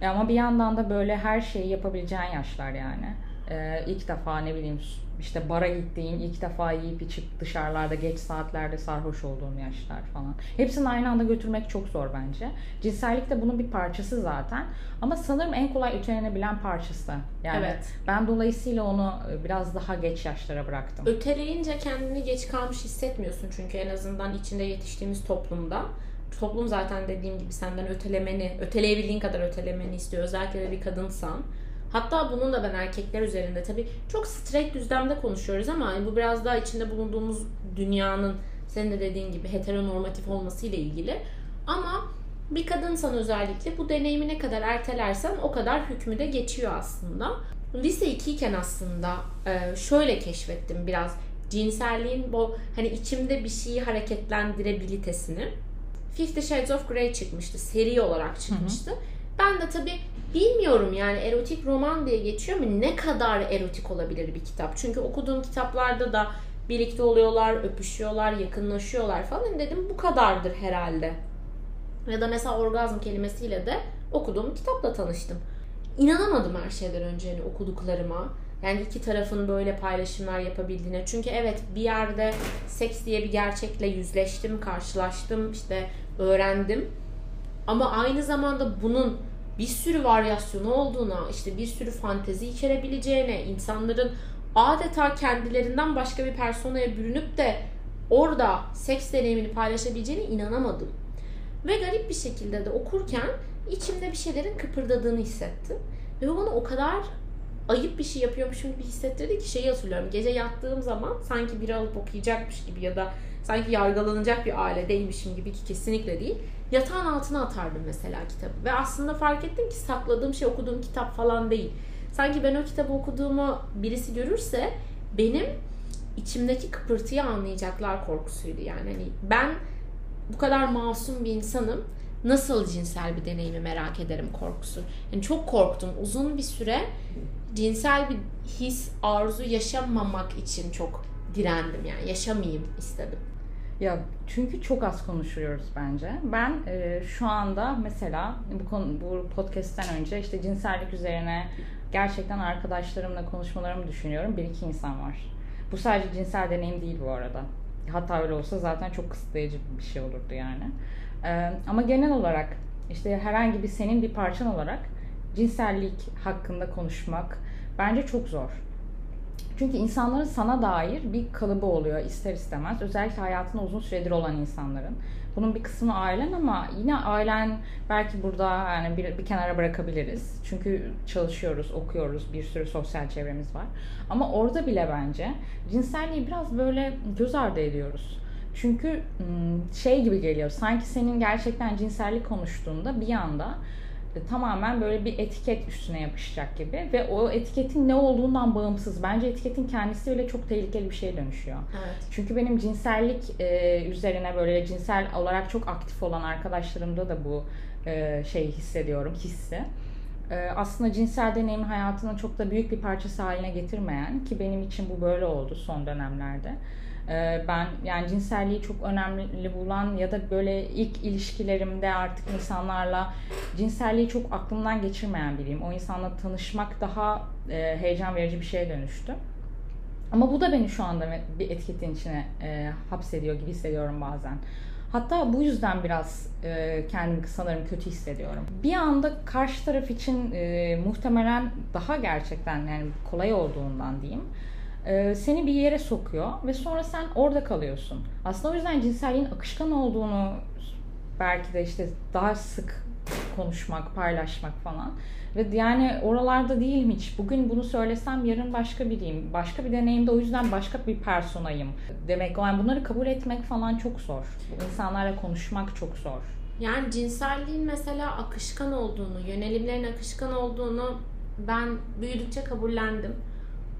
E, 0.00 0.06
ama 0.06 0.28
bir 0.28 0.34
yandan 0.34 0.76
da 0.76 0.90
böyle 0.90 1.16
her 1.16 1.40
şeyi 1.40 1.68
yapabileceğin 1.68 2.32
yaşlar 2.34 2.70
yani. 2.70 3.14
Ee, 3.50 3.84
ilk 3.86 4.08
defa 4.08 4.38
ne 4.38 4.54
bileyim 4.54 4.80
işte 5.20 5.48
bara 5.48 5.68
gittiğin, 5.68 6.20
ilk 6.20 6.42
defa 6.42 6.72
yiyip 6.72 7.02
içip 7.02 7.40
dışarılarda 7.40 7.94
geç 7.94 8.18
saatlerde 8.18 8.78
sarhoş 8.78 9.24
olduğun 9.24 9.58
yaşlar 9.58 10.02
falan. 10.12 10.34
Hepsini 10.56 10.88
aynı 10.88 11.10
anda 11.10 11.24
götürmek 11.24 11.70
çok 11.70 11.88
zor 11.88 12.08
bence. 12.14 12.50
Cinsellik 12.82 13.30
de 13.30 13.42
bunun 13.42 13.58
bir 13.58 13.70
parçası 13.70 14.20
zaten. 14.20 14.64
Ama 15.02 15.16
sanırım 15.16 15.54
en 15.54 15.72
kolay 15.72 15.98
ötelenebilen 15.98 16.58
parçası. 16.58 17.12
Yani 17.44 17.66
Evet. 17.66 17.94
ben 18.06 18.26
dolayısıyla 18.26 18.84
onu 18.84 19.14
biraz 19.44 19.74
daha 19.74 19.94
geç 19.94 20.26
yaşlara 20.26 20.66
bıraktım. 20.66 21.06
Öteleyince 21.06 21.78
kendini 21.78 22.24
geç 22.24 22.48
kalmış 22.48 22.84
hissetmiyorsun 22.84 23.48
çünkü 23.56 23.78
en 23.78 23.90
azından 23.90 24.34
içinde 24.34 24.62
yetiştiğimiz 24.62 25.24
toplumda. 25.24 25.82
Toplum 26.40 26.68
zaten 26.68 27.08
dediğim 27.08 27.38
gibi 27.38 27.52
senden 27.52 27.88
ötelemeni, 27.88 28.56
öteleyebildiğin 28.60 29.20
kadar 29.20 29.40
ötelemeni 29.40 29.94
istiyor. 29.96 30.22
Özellikle 30.22 30.60
de 30.60 30.72
bir 30.72 30.80
kadınsan. 30.80 31.42
Hatta 31.94 32.32
bunun 32.32 32.52
da 32.52 32.62
ben 32.62 32.74
erkekler 32.74 33.22
üzerinde 33.22 33.62
tabii 33.62 33.88
çok 34.08 34.26
straight 34.26 34.74
düzlemde 34.74 35.20
konuşuyoruz 35.20 35.68
ama 35.68 35.86
hani 35.86 36.06
bu 36.06 36.16
biraz 36.16 36.44
daha 36.44 36.56
içinde 36.56 36.90
bulunduğumuz 36.90 37.38
dünyanın 37.76 38.36
senin 38.68 38.90
de 38.90 39.00
dediğin 39.00 39.32
gibi 39.32 39.48
heteronormatif 39.48 40.28
olmasıyla 40.28 40.78
ilgili. 40.78 41.22
Ama 41.66 42.04
bir 42.50 42.66
kadınsan 42.66 43.14
özellikle 43.14 43.78
bu 43.78 43.88
deneyimi 43.88 44.28
ne 44.28 44.38
kadar 44.38 44.62
ertelersen 44.62 45.36
o 45.42 45.52
kadar 45.52 45.90
hükmü 45.90 46.18
de 46.18 46.26
geçiyor 46.26 46.72
aslında. 46.74 47.30
Lise 47.74 48.06
2 48.06 48.30
iken 48.30 48.52
aslında 48.52 49.16
e, 49.46 49.76
şöyle 49.76 50.18
keşfettim 50.18 50.86
biraz 50.86 51.16
cinselliğin 51.50 52.32
bu 52.32 52.56
hani 52.76 52.88
içimde 52.88 53.44
bir 53.44 53.48
şeyi 53.48 53.80
hareketlendirebilitesini. 53.80 55.48
Fifty 56.14 56.40
Shades 56.40 56.70
of 56.70 56.88
Grey 56.88 57.12
çıkmıştı. 57.12 57.58
Seri 57.58 58.00
olarak 58.00 58.40
çıkmıştı. 58.40 58.90
Ben 59.38 59.60
de 59.60 59.70
tabii 59.70 59.98
bilmiyorum 60.34 60.92
yani 60.92 61.18
erotik 61.18 61.66
roman 61.66 62.06
diye 62.06 62.18
geçiyor 62.18 62.58
mu? 62.58 62.80
Ne 62.80 62.96
kadar 62.96 63.40
erotik 63.40 63.90
olabilir 63.90 64.34
bir 64.34 64.44
kitap? 64.44 64.76
Çünkü 64.76 65.00
okuduğum 65.00 65.42
kitaplarda 65.42 66.12
da 66.12 66.26
birlikte 66.68 67.02
oluyorlar, 67.02 67.64
öpüşüyorlar, 67.64 68.32
yakınlaşıyorlar 68.32 69.24
falan. 69.24 69.58
Dedim 69.58 69.86
bu 69.90 69.96
kadardır 69.96 70.54
herhalde. 70.54 71.12
Ya 72.10 72.20
da 72.20 72.28
mesela 72.28 72.58
orgazm 72.58 72.98
kelimesiyle 73.00 73.66
de 73.66 73.80
okuduğum 74.12 74.54
kitapla 74.54 74.92
tanıştım. 74.92 75.36
İnanamadım 75.98 76.56
her 76.64 76.70
şeyden 76.70 77.02
önce 77.02 77.30
hani 77.30 77.42
okuduklarıma. 77.42 78.28
Yani 78.62 78.80
iki 78.80 79.00
tarafın 79.00 79.48
böyle 79.48 79.76
paylaşımlar 79.76 80.38
yapabildiğine. 80.38 81.06
Çünkü 81.06 81.30
evet 81.30 81.62
bir 81.74 81.80
yerde 81.80 82.34
seks 82.66 83.04
diye 83.04 83.22
bir 83.22 83.32
gerçekle 83.32 83.86
yüzleştim, 83.86 84.60
karşılaştım, 84.60 85.52
işte 85.52 85.90
öğrendim. 86.18 86.90
Ama 87.66 87.90
aynı 87.90 88.22
zamanda 88.22 88.82
bunun 88.82 89.16
bir 89.58 89.66
sürü 89.66 90.04
varyasyonu 90.04 90.74
olduğuna, 90.74 91.20
işte 91.30 91.58
bir 91.58 91.66
sürü 91.66 91.90
fantezi 91.90 92.46
içerebileceğine, 92.46 93.44
insanların 93.44 94.12
adeta 94.54 95.14
kendilerinden 95.14 95.96
başka 95.96 96.24
bir 96.24 96.34
personaya 96.34 96.96
bürünüp 96.96 97.36
de 97.36 97.56
orada 98.10 98.60
seks 98.74 99.12
deneyimini 99.12 99.48
paylaşabileceğine 99.48 100.24
inanamadım. 100.24 100.88
Ve 101.66 101.76
garip 101.76 102.08
bir 102.08 102.14
şekilde 102.14 102.64
de 102.64 102.70
okurken 102.70 103.30
içimde 103.70 104.12
bir 104.12 104.16
şeylerin 104.16 104.58
kıpırdadığını 104.58 105.20
hissettim. 105.20 105.76
Ve 106.22 106.28
bu 106.28 106.36
bana 106.36 106.50
o 106.50 106.64
kadar 106.64 107.02
ayıp 107.68 107.98
bir 107.98 108.04
şey 108.04 108.22
yapıyormuşum 108.22 108.72
gibi 108.72 108.82
hissettirdi 108.82 109.38
ki 109.38 109.50
şeyi 109.50 109.70
hatırlıyorum. 109.70 110.08
Gece 110.10 110.30
yattığım 110.30 110.82
zaman 110.82 111.16
sanki 111.28 111.60
biri 111.60 111.74
alıp 111.74 111.96
okuyacakmış 111.96 112.64
gibi 112.66 112.80
ya 112.80 112.96
da 112.96 113.12
sanki 113.42 113.72
yargılanacak 113.72 114.46
bir 114.46 114.64
ailedeymişim 114.64 115.36
gibi 115.36 115.52
ki 115.52 115.64
kesinlikle 115.64 116.20
değil. 116.20 116.36
Yatağın 116.74 117.06
altına 117.06 117.42
atardım 117.42 117.82
mesela 117.86 118.28
kitabı. 118.28 118.52
Ve 118.64 118.72
aslında 118.72 119.14
fark 119.14 119.44
ettim 119.44 119.68
ki 119.68 119.74
sakladığım 119.74 120.34
şey 120.34 120.48
okuduğum 120.48 120.80
kitap 120.80 121.16
falan 121.16 121.50
değil. 121.50 121.72
Sanki 122.12 122.42
ben 122.42 122.54
o 122.54 122.64
kitabı 122.64 122.92
okuduğumu 122.92 123.58
birisi 123.74 124.14
görürse 124.14 124.70
benim 125.18 125.46
içimdeki 126.16 126.70
kıpırtıyı 126.70 127.24
anlayacaklar 127.24 128.06
korkusuydu. 128.06 128.60
Yani 128.60 128.92
hani 128.92 129.08
ben 129.30 129.54
bu 130.32 130.38
kadar 130.38 130.68
masum 130.68 131.24
bir 131.24 131.30
insanım. 131.30 131.84
Nasıl 132.24 132.66
cinsel 132.66 133.16
bir 133.16 133.24
deneyimi 133.24 133.60
merak 133.60 134.00
ederim 134.00 134.28
korkusu. 134.40 134.80
Yani 135.12 135.22
çok 135.22 135.48
korktum. 135.48 135.90
Uzun 136.02 136.36
bir 136.36 136.42
süre 136.42 136.80
cinsel 137.54 138.10
bir 138.10 138.16
his, 138.46 138.90
arzu 139.02 139.42
yaşamamak 139.42 140.38
için 140.38 140.70
çok 140.70 141.04
direndim 141.34 141.84
yani. 141.84 142.08
Yaşamayayım 142.08 142.66
istedim. 142.78 143.18
Ya 143.80 143.98
çünkü 144.26 144.62
çok 144.62 144.84
az 144.84 145.06
konuşuyoruz 145.06 145.64
bence. 145.76 146.12
Ben 146.32 146.52
e, 146.66 147.02
şu 147.06 147.26
anda 147.26 147.76
mesela 147.82 148.34
bu 148.60 148.70
konu 148.70 149.00
bu 149.00 149.28
podcast'ten 149.36 150.00
önce 150.00 150.20
işte 150.20 150.42
cinsellik 150.42 150.94
üzerine 150.94 151.46
gerçekten 151.92 152.38
arkadaşlarımla 152.38 153.24
konuşmalarımı 153.24 153.88
düşünüyorum. 153.88 154.36
Bir 154.36 154.44
iki 154.44 154.66
insan 154.66 155.02
var. 155.02 155.30
Bu 155.72 155.76
sadece 155.76 156.12
cinsel 156.12 156.50
deneyim 156.50 156.80
değil 156.80 156.98
bu 157.04 157.10
arada. 157.10 157.40
Hatta 157.92 158.22
öyle 158.22 158.32
olsa 158.32 158.58
zaten 158.58 158.90
çok 158.90 159.10
kısıtlayıcı 159.10 159.58
bir 159.78 159.82
şey 159.82 160.02
olurdu 160.02 160.34
yani. 160.34 160.64
E, 161.24 161.52
ama 161.68 161.82
genel 161.82 162.12
olarak 162.12 162.48
işte 162.90 163.18
herhangi 163.22 163.62
bir 163.62 163.68
senin 163.68 164.02
bir 164.02 164.10
parçan 164.10 164.54
olarak 164.54 164.78
cinsellik 165.36 166.24
hakkında 166.24 166.70
konuşmak 166.70 167.38
bence 167.78 168.06
çok 168.06 168.28
zor. 168.28 168.50
Çünkü 169.58 169.76
insanların 169.76 170.24
sana 170.24 170.62
dair 170.62 171.12
bir 171.12 171.32
kalıbı 171.32 171.66
oluyor 171.66 172.04
ister 172.04 172.34
istemez. 172.34 172.82
Özellikle 172.82 173.22
hayatında 173.22 173.62
uzun 173.62 173.80
süredir 173.80 174.10
olan 174.10 174.36
insanların. 174.36 174.94
Bunun 175.36 175.54
bir 175.54 175.62
kısmı 175.62 175.94
ailen 175.94 176.32
ama 176.32 176.66
yine 176.78 176.96
ailen 176.96 177.58
belki 177.90 178.22
burada 178.22 178.48
yani 178.50 178.96
bir, 178.96 179.18
bir 179.18 179.26
kenara 179.26 179.56
bırakabiliriz. 179.56 180.40
Çünkü 180.44 180.90
çalışıyoruz, 181.06 181.72
okuyoruz, 181.72 182.32
bir 182.32 182.42
sürü 182.42 182.66
sosyal 182.66 183.08
çevremiz 183.08 183.54
var. 183.54 183.64
Ama 184.10 184.32
orada 184.32 184.66
bile 184.66 184.88
bence 184.92 185.34
cinselliği 185.70 186.26
biraz 186.26 186.58
böyle 186.58 186.92
göz 187.18 187.34
ardı 187.34 187.60
ediyoruz. 187.60 188.18
Çünkü 188.54 189.02
şey 189.74 190.02
gibi 190.02 190.20
geliyor. 190.20 190.50
Sanki 190.50 190.86
senin 190.86 191.20
gerçekten 191.20 191.76
cinsellik 191.76 192.28
konuştuğunda 192.28 193.00
bir 193.00 193.12
anda 193.12 193.54
tamamen 194.30 194.80
böyle 194.80 195.04
bir 195.04 195.18
etiket 195.18 195.68
üstüne 195.68 196.00
yapışacak 196.00 196.56
gibi 196.56 196.88
ve 196.92 197.04
o 197.04 197.30
etiketin 197.30 197.88
ne 197.88 197.94
olduğundan 197.94 198.54
bağımsız. 198.54 199.02
Bence 199.02 199.26
etiketin 199.26 199.66
kendisi 199.66 200.10
bile 200.10 200.28
çok 200.28 200.48
tehlikeli 200.48 200.90
bir 200.90 200.94
şeye 200.94 201.16
dönüşüyor. 201.16 201.58
Evet. 201.72 201.96
Çünkü 202.10 202.36
benim 202.36 202.58
cinsellik 202.58 203.40
e, 203.40 203.84
üzerine 203.84 204.36
böyle 204.36 204.66
cinsel 204.66 205.06
olarak 205.16 205.50
çok 205.50 205.68
aktif 205.68 206.02
olan 206.02 206.22
arkadaşlarımda 206.22 207.08
da 207.08 207.24
bu 207.24 207.44
e, 207.86 208.24
şey 208.24 208.52
hissediyorum, 208.52 209.14
hissi. 209.14 209.64
E, 210.30 210.36
aslında 210.56 210.92
cinsel 210.92 211.34
deneyimi 211.34 211.64
hayatının 211.64 212.16
çok 212.16 212.38
da 212.38 212.50
büyük 212.50 212.72
bir 212.72 212.80
parçası 212.80 213.22
haline 213.22 213.50
getirmeyen 213.50 214.24
ki 214.24 214.40
benim 214.40 214.62
için 214.62 214.86
bu 214.96 215.00
böyle 215.00 215.24
oldu 215.24 215.54
son 215.54 215.86
dönemlerde. 215.86 216.54
Ee, 217.08 217.44
ben 217.48 217.66
yani 217.84 218.08
cinselliği 218.08 218.62
çok 218.62 218.82
önemli 218.82 219.54
bulan 219.54 219.96
ya 219.96 220.12
da 220.12 220.30
böyle 220.30 220.68
ilk 220.68 221.04
ilişkilerimde 221.04 221.94
artık 221.94 222.24
insanlarla 222.34 223.14
cinselliği 223.56 224.08
çok 224.08 224.32
aklımdan 224.32 224.82
geçirmeyen 224.82 225.38
biriyim. 225.38 225.62
O 225.62 225.72
insanla 225.72 226.16
tanışmak 226.16 226.80
daha 226.80 227.22
e, 227.50 227.76
heyecan 227.80 228.14
verici 228.14 228.40
bir 228.40 228.44
şeye 228.44 228.68
dönüştü. 228.68 229.14
Ama 230.12 230.32
bu 230.32 230.40
da 230.40 230.52
beni 230.52 230.68
şu 230.68 230.84
anda 230.84 231.08
bir 231.38 231.50
etiketin 231.50 231.94
içine 231.94 232.24
e, 232.42 232.70
hapsediyor 232.90 233.34
gibi 233.34 233.50
hissediyorum 233.50 234.00
bazen. 234.00 234.38
Hatta 234.92 235.32
bu 235.32 235.42
yüzden 235.42 235.84
biraz 235.84 236.26
e, 236.44 236.84
kendimi 236.90 237.26
sanırım 237.26 237.66
kötü 237.68 237.86
hissediyorum. 237.86 238.46
Bir 238.62 238.72
anda 238.72 239.12
karşı 239.24 239.64
taraf 239.64 239.90
için 239.90 240.32
e, 240.34 240.76
muhtemelen 240.86 241.50
daha 241.74 241.96
gerçekten 241.96 242.58
yani 242.58 242.86
kolay 243.10 243.32
olduğundan 243.32 244.02
diyeyim 244.02 244.22
e, 244.86 245.14
seni 245.14 245.46
bir 245.46 245.52
yere 245.52 245.78
sokuyor 245.78 246.32
ve 246.46 246.54
sonra 246.54 246.84
sen 246.84 247.04
orada 247.14 247.44
kalıyorsun. 247.44 248.04
Aslında 248.24 248.52
o 248.52 248.56
yüzden 248.56 248.80
cinselliğin 248.80 249.24
akışkan 249.24 249.72
olduğunu 249.72 250.32
belki 251.20 251.52
de 251.52 251.62
işte 251.62 251.88
daha 252.14 252.34
sık 252.34 252.84
konuşmak, 253.36 253.94
paylaşmak 253.94 254.52
falan. 254.64 254.92
Ve 255.36 255.56
yani 255.56 256.00
oralarda 256.02 256.60
değilim 256.60 256.90
hiç. 256.90 257.18
Bugün 257.18 257.50
bunu 257.50 257.64
söylesem 257.64 258.24
yarın 258.24 258.52
başka 258.52 258.90
biriyim. 258.90 259.32
Başka 259.32 259.64
bir 259.64 259.72
deneyimde 259.72 260.10
o 260.10 260.18
yüzden 260.18 260.52
başka 260.52 260.78
bir 260.86 260.96
personayım. 260.96 261.68
Demek 262.08 262.38
yani 262.38 262.62
bunları 262.62 262.82
kabul 262.84 263.06
etmek 263.06 263.42
falan 263.42 263.76
çok 263.76 264.00
zor. 264.00 264.24
İnsanlarla 264.70 265.16
konuşmak 265.16 265.76
çok 265.76 265.96
zor. 265.96 266.20
Yani 266.60 266.90
cinselliğin 266.90 267.66
mesela 267.66 268.16
akışkan 268.16 268.72
olduğunu, 268.72 269.20
yönelimlerin 269.28 269.92
akışkan 269.92 270.34
olduğunu 270.34 271.00
ben 271.38 271.68
büyüdükçe 272.00 272.44
kabullendim. 272.44 273.14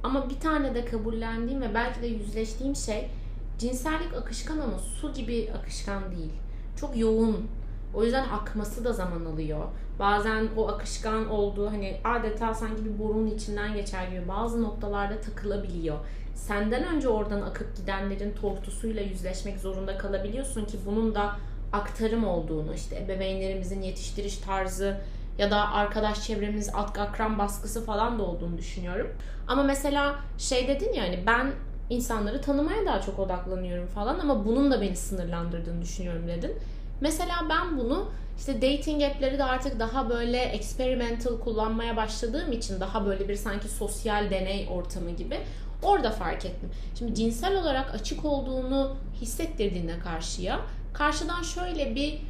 Ama 0.04 0.30
bir 0.30 0.40
tane 0.40 0.74
de 0.74 0.84
kabullendiğim 0.84 1.60
ve 1.60 1.74
belki 1.74 2.02
de 2.02 2.06
yüzleştiğim 2.06 2.76
şey 2.76 3.10
cinsellik 3.58 4.14
akışkan 4.14 4.58
ama 4.58 4.78
su 4.78 5.12
gibi 5.12 5.50
akışkan 5.58 6.02
değil. 6.10 6.32
Çok 6.76 6.96
yoğun. 6.96 7.48
O 7.94 8.04
yüzden 8.04 8.28
akması 8.28 8.84
da 8.84 8.92
zaman 8.92 9.24
alıyor. 9.24 9.64
bazen 9.98 10.48
o 10.56 10.68
akışkan 10.68 11.28
olduğu 11.28 11.66
hani 11.70 12.00
adeta 12.04 12.54
sanki 12.54 12.84
bir 12.84 12.98
borunun 12.98 13.26
içinden 13.26 13.74
geçer 13.74 14.08
gibi 14.08 14.28
bazı 14.28 14.62
noktalarda 14.62 15.20
takılabiliyor. 15.20 15.96
Senden 16.34 16.94
önce 16.94 17.08
oradan 17.08 17.42
akıp 17.42 17.76
gidenlerin 17.76 18.34
tortusuyla 18.34 19.02
yüzleşmek 19.02 19.58
zorunda 19.58 19.98
kalabiliyorsun 19.98 20.64
ki 20.64 20.78
bunun 20.86 21.14
da 21.14 21.36
aktarım 21.72 22.24
olduğunu 22.24 22.74
işte 22.74 22.96
ebeveynlerimizin 22.96 23.82
yetiştiriş 23.82 24.38
tarzı 24.38 25.00
ya 25.38 25.50
da 25.50 25.72
arkadaş 25.72 26.26
çevremiz 26.26 26.70
at 26.74 26.98
akran 26.98 27.38
baskısı 27.38 27.84
falan 27.84 28.18
da 28.18 28.22
olduğunu 28.22 28.58
düşünüyorum. 28.58 29.12
Ama 29.48 29.62
mesela 29.62 30.14
şey 30.38 30.68
dedin 30.68 30.92
ya 30.92 31.04
hani 31.04 31.22
ben 31.26 31.52
insanları 31.90 32.40
tanımaya 32.40 32.86
daha 32.86 33.00
çok 33.00 33.18
odaklanıyorum 33.18 33.86
falan 33.86 34.18
ama 34.18 34.46
bunun 34.46 34.70
da 34.70 34.80
beni 34.80 34.96
sınırlandırdığını 34.96 35.82
düşünüyorum 35.82 36.28
dedin. 36.28 36.52
Mesela 37.00 37.34
ben 37.50 37.78
bunu 37.78 38.08
işte 38.38 38.62
dating 38.62 39.02
app'leri 39.02 39.38
de 39.38 39.44
artık 39.44 39.80
daha 39.80 40.10
böyle 40.10 40.42
experimental 40.42 41.38
kullanmaya 41.40 41.96
başladığım 41.96 42.52
için 42.52 42.80
daha 42.80 43.06
böyle 43.06 43.28
bir 43.28 43.34
sanki 43.34 43.68
sosyal 43.68 44.30
deney 44.30 44.68
ortamı 44.70 45.10
gibi 45.10 45.40
orada 45.82 46.10
fark 46.10 46.44
ettim. 46.44 46.70
Şimdi 46.98 47.14
cinsel 47.14 47.56
olarak 47.56 47.94
açık 47.94 48.24
olduğunu 48.24 48.96
hissettirdiğinde 49.20 49.98
karşıya 49.98 50.60
karşıdan 50.92 51.42
şöyle 51.42 51.94
bir 51.94 52.20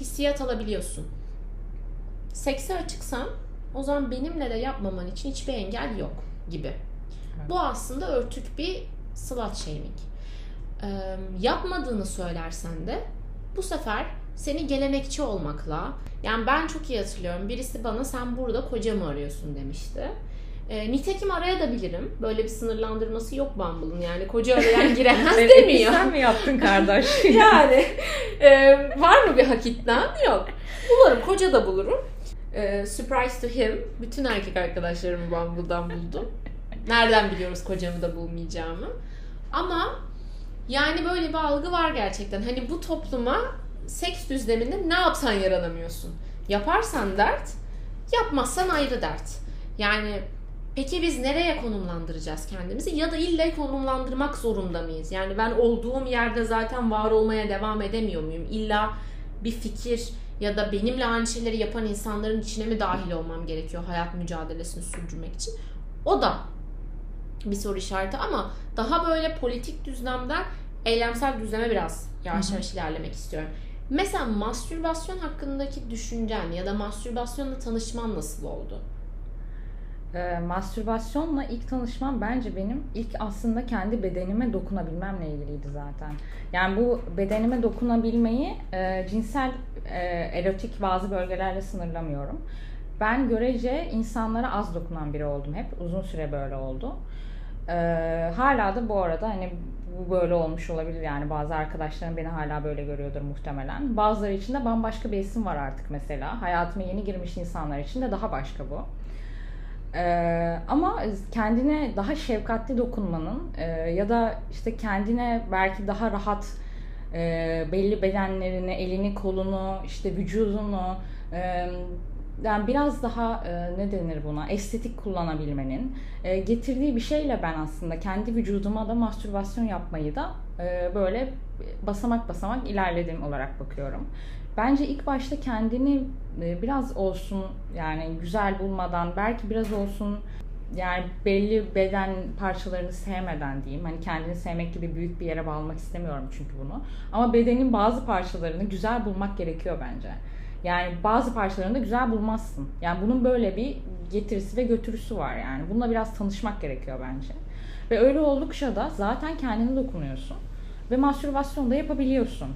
hissiyat 0.00 0.40
alabiliyorsun. 0.40 1.06
Sekse 2.32 2.78
açıksan 2.78 3.28
o 3.74 3.82
zaman 3.82 4.10
benimle 4.10 4.50
de 4.50 4.54
yapmaman 4.54 5.06
için 5.06 5.30
hiçbir 5.30 5.52
engel 5.52 5.98
yok 5.98 6.12
gibi. 6.50 6.66
Evet. 6.66 7.50
Bu 7.50 7.60
aslında 7.60 8.16
örtük 8.16 8.58
bir 8.58 8.82
slut 9.14 9.56
shaming. 9.56 9.98
Ee, 10.82 11.16
yapmadığını 11.40 12.06
söylersen 12.06 12.86
de 12.86 12.98
bu 13.56 13.62
sefer 13.62 14.06
seni 14.36 14.66
gelenekçi 14.66 15.22
olmakla 15.22 15.92
yani 16.22 16.46
ben 16.46 16.66
çok 16.66 16.90
iyi 16.90 16.98
hatırlıyorum 16.98 17.48
birisi 17.48 17.84
bana 17.84 18.04
sen 18.04 18.36
burada 18.36 18.68
kocamı 18.68 19.08
arıyorsun 19.08 19.56
demişti. 19.56 20.08
E, 20.70 20.92
nitekim 20.92 21.30
arayabilirim. 21.30 22.16
Böyle 22.22 22.44
bir 22.44 22.48
sınırlandırması 22.48 23.36
yok 23.36 23.52
Bumble'ın. 23.58 24.00
Yani 24.00 24.26
koca 24.26 24.56
arayan 24.56 24.94
giremez 24.96 25.36
demiyor. 25.36 25.92
Sen 25.92 26.10
mi 26.10 26.18
yaptın 26.18 26.58
kardeş? 26.58 27.06
yani 27.24 27.86
e, 28.40 28.72
var 29.00 29.24
mı 29.24 29.36
bir 29.36 29.44
hak 29.44 29.66
Yok. 30.26 30.46
Bulurum. 30.90 31.20
Koca 31.26 31.52
da 31.52 31.66
bulurum. 31.66 32.11
E, 32.54 32.86
surprise 32.86 33.40
to 33.40 33.54
him. 33.54 33.84
Bütün 34.00 34.24
erkek 34.24 34.56
arkadaşlarımı 34.56 35.30
Bumble'dan 35.30 35.90
buldum. 35.90 36.30
Nereden 36.88 37.30
biliyoruz 37.30 37.64
kocamı 37.64 38.02
da 38.02 38.16
bulmayacağımı. 38.16 38.88
Ama 39.52 40.00
yani 40.68 41.04
böyle 41.04 41.28
bir 41.28 41.34
algı 41.34 41.72
var 41.72 41.90
gerçekten. 41.90 42.42
Hani 42.42 42.70
bu 42.70 42.80
topluma 42.80 43.38
seks 43.86 44.28
düzleminde 44.28 44.88
ne 44.88 44.94
yapsan 44.94 45.32
yaranamıyorsun. 45.32 46.14
Yaparsan 46.48 47.18
dert, 47.18 47.52
yapmazsan 48.12 48.68
ayrı 48.68 49.02
dert. 49.02 49.38
Yani 49.78 50.22
peki 50.74 51.02
biz 51.02 51.18
nereye 51.18 51.56
konumlandıracağız 51.56 52.46
kendimizi 52.46 52.96
ya 52.96 53.12
da 53.12 53.16
illa 53.16 53.56
konumlandırmak 53.56 54.36
zorunda 54.36 54.82
mıyız? 54.82 55.12
Yani 55.12 55.38
ben 55.38 55.50
olduğum 55.50 56.06
yerde 56.06 56.44
zaten 56.44 56.90
var 56.90 57.10
olmaya 57.10 57.48
devam 57.48 57.82
edemiyor 57.82 58.22
muyum? 58.22 58.46
İlla 58.50 58.92
bir 59.44 59.50
fikir 59.50 60.08
ya 60.42 60.56
da 60.56 60.72
benimle 60.72 61.06
aynı 61.06 61.26
şeyleri 61.26 61.56
yapan 61.56 61.86
insanların 61.86 62.40
içine 62.40 62.66
mi 62.66 62.80
dahil 62.80 63.12
olmam 63.12 63.46
gerekiyor 63.46 63.84
hayat 63.84 64.14
mücadelesini 64.14 64.82
sürdürmek 64.82 65.34
için? 65.34 65.54
O 66.04 66.22
da 66.22 66.38
bir 67.44 67.56
soru 67.56 67.78
işareti 67.78 68.16
ama 68.16 68.50
daha 68.76 69.06
böyle 69.06 69.36
politik 69.36 69.84
düzlemden 69.84 70.44
eylemsel 70.84 71.40
düzleme 71.40 71.70
biraz 71.70 72.10
yavaş 72.24 72.50
yavaş 72.50 72.72
ilerlemek 72.72 73.12
istiyorum. 73.12 73.50
Mesela 73.90 74.24
mastürbasyon 74.24 75.18
hakkındaki 75.18 75.90
düşüncen 75.90 76.52
ya 76.52 76.66
da 76.66 76.74
mastürbasyonla 76.74 77.58
tanışman 77.58 78.14
nasıl 78.14 78.46
oldu? 78.46 78.78
E, 80.14 80.38
mastürbasyonla 80.38 81.44
ilk 81.44 81.68
tanışmam 81.68 82.20
bence 82.20 82.56
benim 82.56 82.82
ilk 82.94 83.10
aslında 83.18 83.66
kendi 83.66 84.02
bedenime 84.02 84.52
dokunabilmemle 84.52 85.28
ilgiliydi 85.28 85.68
zaten. 85.72 86.12
Yani 86.52 86.76
bu 86.76 87.00
bedenime 87.16 87.62
dokunabilmeyi 87.62 88.56
e, 88.72 89.06
cinsel 89.10 89.52
e, 89.86 89.98
erotik 90.38 90.82
bazı 90.82 91.10
bölgelerle 91.10 91.62
sınırlamıyorum. 91.62 92.40
Ben 93.00 93.28
görece 93.28 93.88
insanlara 93.92 94.52
az 94.52 94.74
dokunan 94.74 95.14
biri 95.14 95.24
oldum 95.24 95.54
hep. 95.54 95.66
Uzun 95.80 96.02
süre 96.02 96.32
böyle 96.32 96.56
oldu. 96.56 96.96
E, 97.68 97.72
hala 98.36 98.76
da 98.76 98.88
bu 98.88 99.02
arada 99.02 99.28
hani 99.28 99.50
bu 99.98 100.10
böyle 100.10 100.34
olmuş 100.34 100.70
olabilir 100.70 101.00
yani 101.00 101.30
bazı 101.30 101.54
arkadaşlarım 101.54 102.16
beni 102.16 102.28
hala 102.28 102.64
böyle 102.64 102.84
görüyordur 102.84 103.20
muhtemelen. 103.20 103.96
Bazıları 103.96 104.32
için 104.32 104.54
de 104.54 104.64
bambaşka 104.64 105.12
bir 105.12 105.18
isim 105.18 105.46
var 105.46 105.56
artık 105.56 105.90
mesela. 105.90 106.42
Hayatıma 106.42 106.84
yeni 106.84 107.04
girmiş 107.04 107.36
insanlar 107.36 107.78
için 107.78 108.02
de 108.02 108.10
daha 108.10 108.32
başka 108.32 108.64
bu. 108.70 108.82
Ee, 109.94 110.58
ama 110.68 111.02
kendine 111.32 111.92
daha 111.96 112.14
şefkatli 112.14 112.78
dokunmanın 112.78 113.42
e, 113.56 113.64
ya 113.90 114.08
da 114.08 114.34
işte 114.50 114.76
kendine 114.76 115.42
belki 115.52 115.86
daha 115.86 116.10
rahat 116.10 116.46
e, 117.14 117.64
belli 117.72 118.02
bedenlerini, 118.02 118.72
elini, 118.72 119.14
kolunu, 119.14 119.76
işte 119.86 120.16
vücudunu 120.16 120.96
e, 121.32 121.68
yani 122.44 122.66
biraz 122.66 123.02
daha 123.02 123.44
e, 123.46 123.78
ne 123.78 123.92
denir 123.92 124.24
buna 124.24 124.48
estetik 124.48 124.96
kullanabilmenin 124.96 125.96
e, 126.24 126.38
getirdiği 126.38 126.96
bir 126.96 127.00
şeyle 127.00 127.40
ben 127.42 127.54
aslında 127.58 128.00
kendi 128.00 128.34
vücuduma 128.34 128.88
da 128.88 128.94
mastürbasyon 128.94 129.64
yapmayı 129.64 130.14
da 130.14 130.30
e, 130.58 130.94
böyle 130.94 131.32
basamak 131.86 132.28
basamak 132.28 132.70
ilerledim 132.70 133.22
olarak 133.22 133.60
bakıyorum. 133.60 134.06
Bence 134.56 134.86
ilk 134.86 135.06
başta 135.06 135.40
kendini 135.40 136.04
e, 136.42 136.62
biraz 136.62 136.96
olsun 136.96 137.44
yani 137.76 138.08
güzel 138.20 138.58
bulmadan 138.58 139.12
belki 139.16 139.50
biraz 139.50 139.72
olsun 139.72 140.18
yani 140.76 141.04
belli 141.24 141.74
beden 141.74 142.10
parçalarını 142.38 142.92
sevmeden 142.92 143.64
diyeyim. 143.64 143.84
Hani 143.84 144.00
kendini 144.00 144.34
sevmek 144.34 144.74
gibi 144.74 144.94
büyük 144.94 145.20
bir 145.20 145.26
yere 145.26 145.46
bağlamak 145.46 145.78
istemiyorum 145.78 146.24
çünkü 146.38 146.54
bunu. 146.64 146.82
Ama 147.12 147.32
bedenin 147.32 147.72
bazı 147.72 148.06
parçalarını 148.06 148.64
güzel 148.64 149.04
bulmak 149.04 149.38
gerekiyor 149.38 149.78
bence. 149.80 150.08
Yani 150.64 150.94
bazı 151.04 151.34
parçalarını 151.34 151.74
da 151.74 151.78
güzel 151.78 152.10
bulmazsın. 152.10 152.68
Yani 152.80 152.98
bunun 153.02 153.24
böyle 153.24 153.56
bir 153.56 153.76
getirisi 154.12 154.56
ve 154.56 154.62
götürüsü 154.62 155.16
var 155.16 155.36
yani. 155.36 155.62
Bununla 155.70 155.90
biraz 155.90 156.18
tanışmak 156.18 156.60
gerekiyor 156.60 157.00
bence. 157.02 157.34
Ve 157.90 157.98
öyle 157.98 158.20
oldukça 158.20 158.76
da 158.76 158.90
zaten 158.96 159.36
kendine 159.36 159.76
dokunuyorsun. 159.76 160.36
Ve 160.90 160.96
mastürbasyon 160.96 161.70
da 161.70 161.74
yapabiliyorsun. 161.74 162.48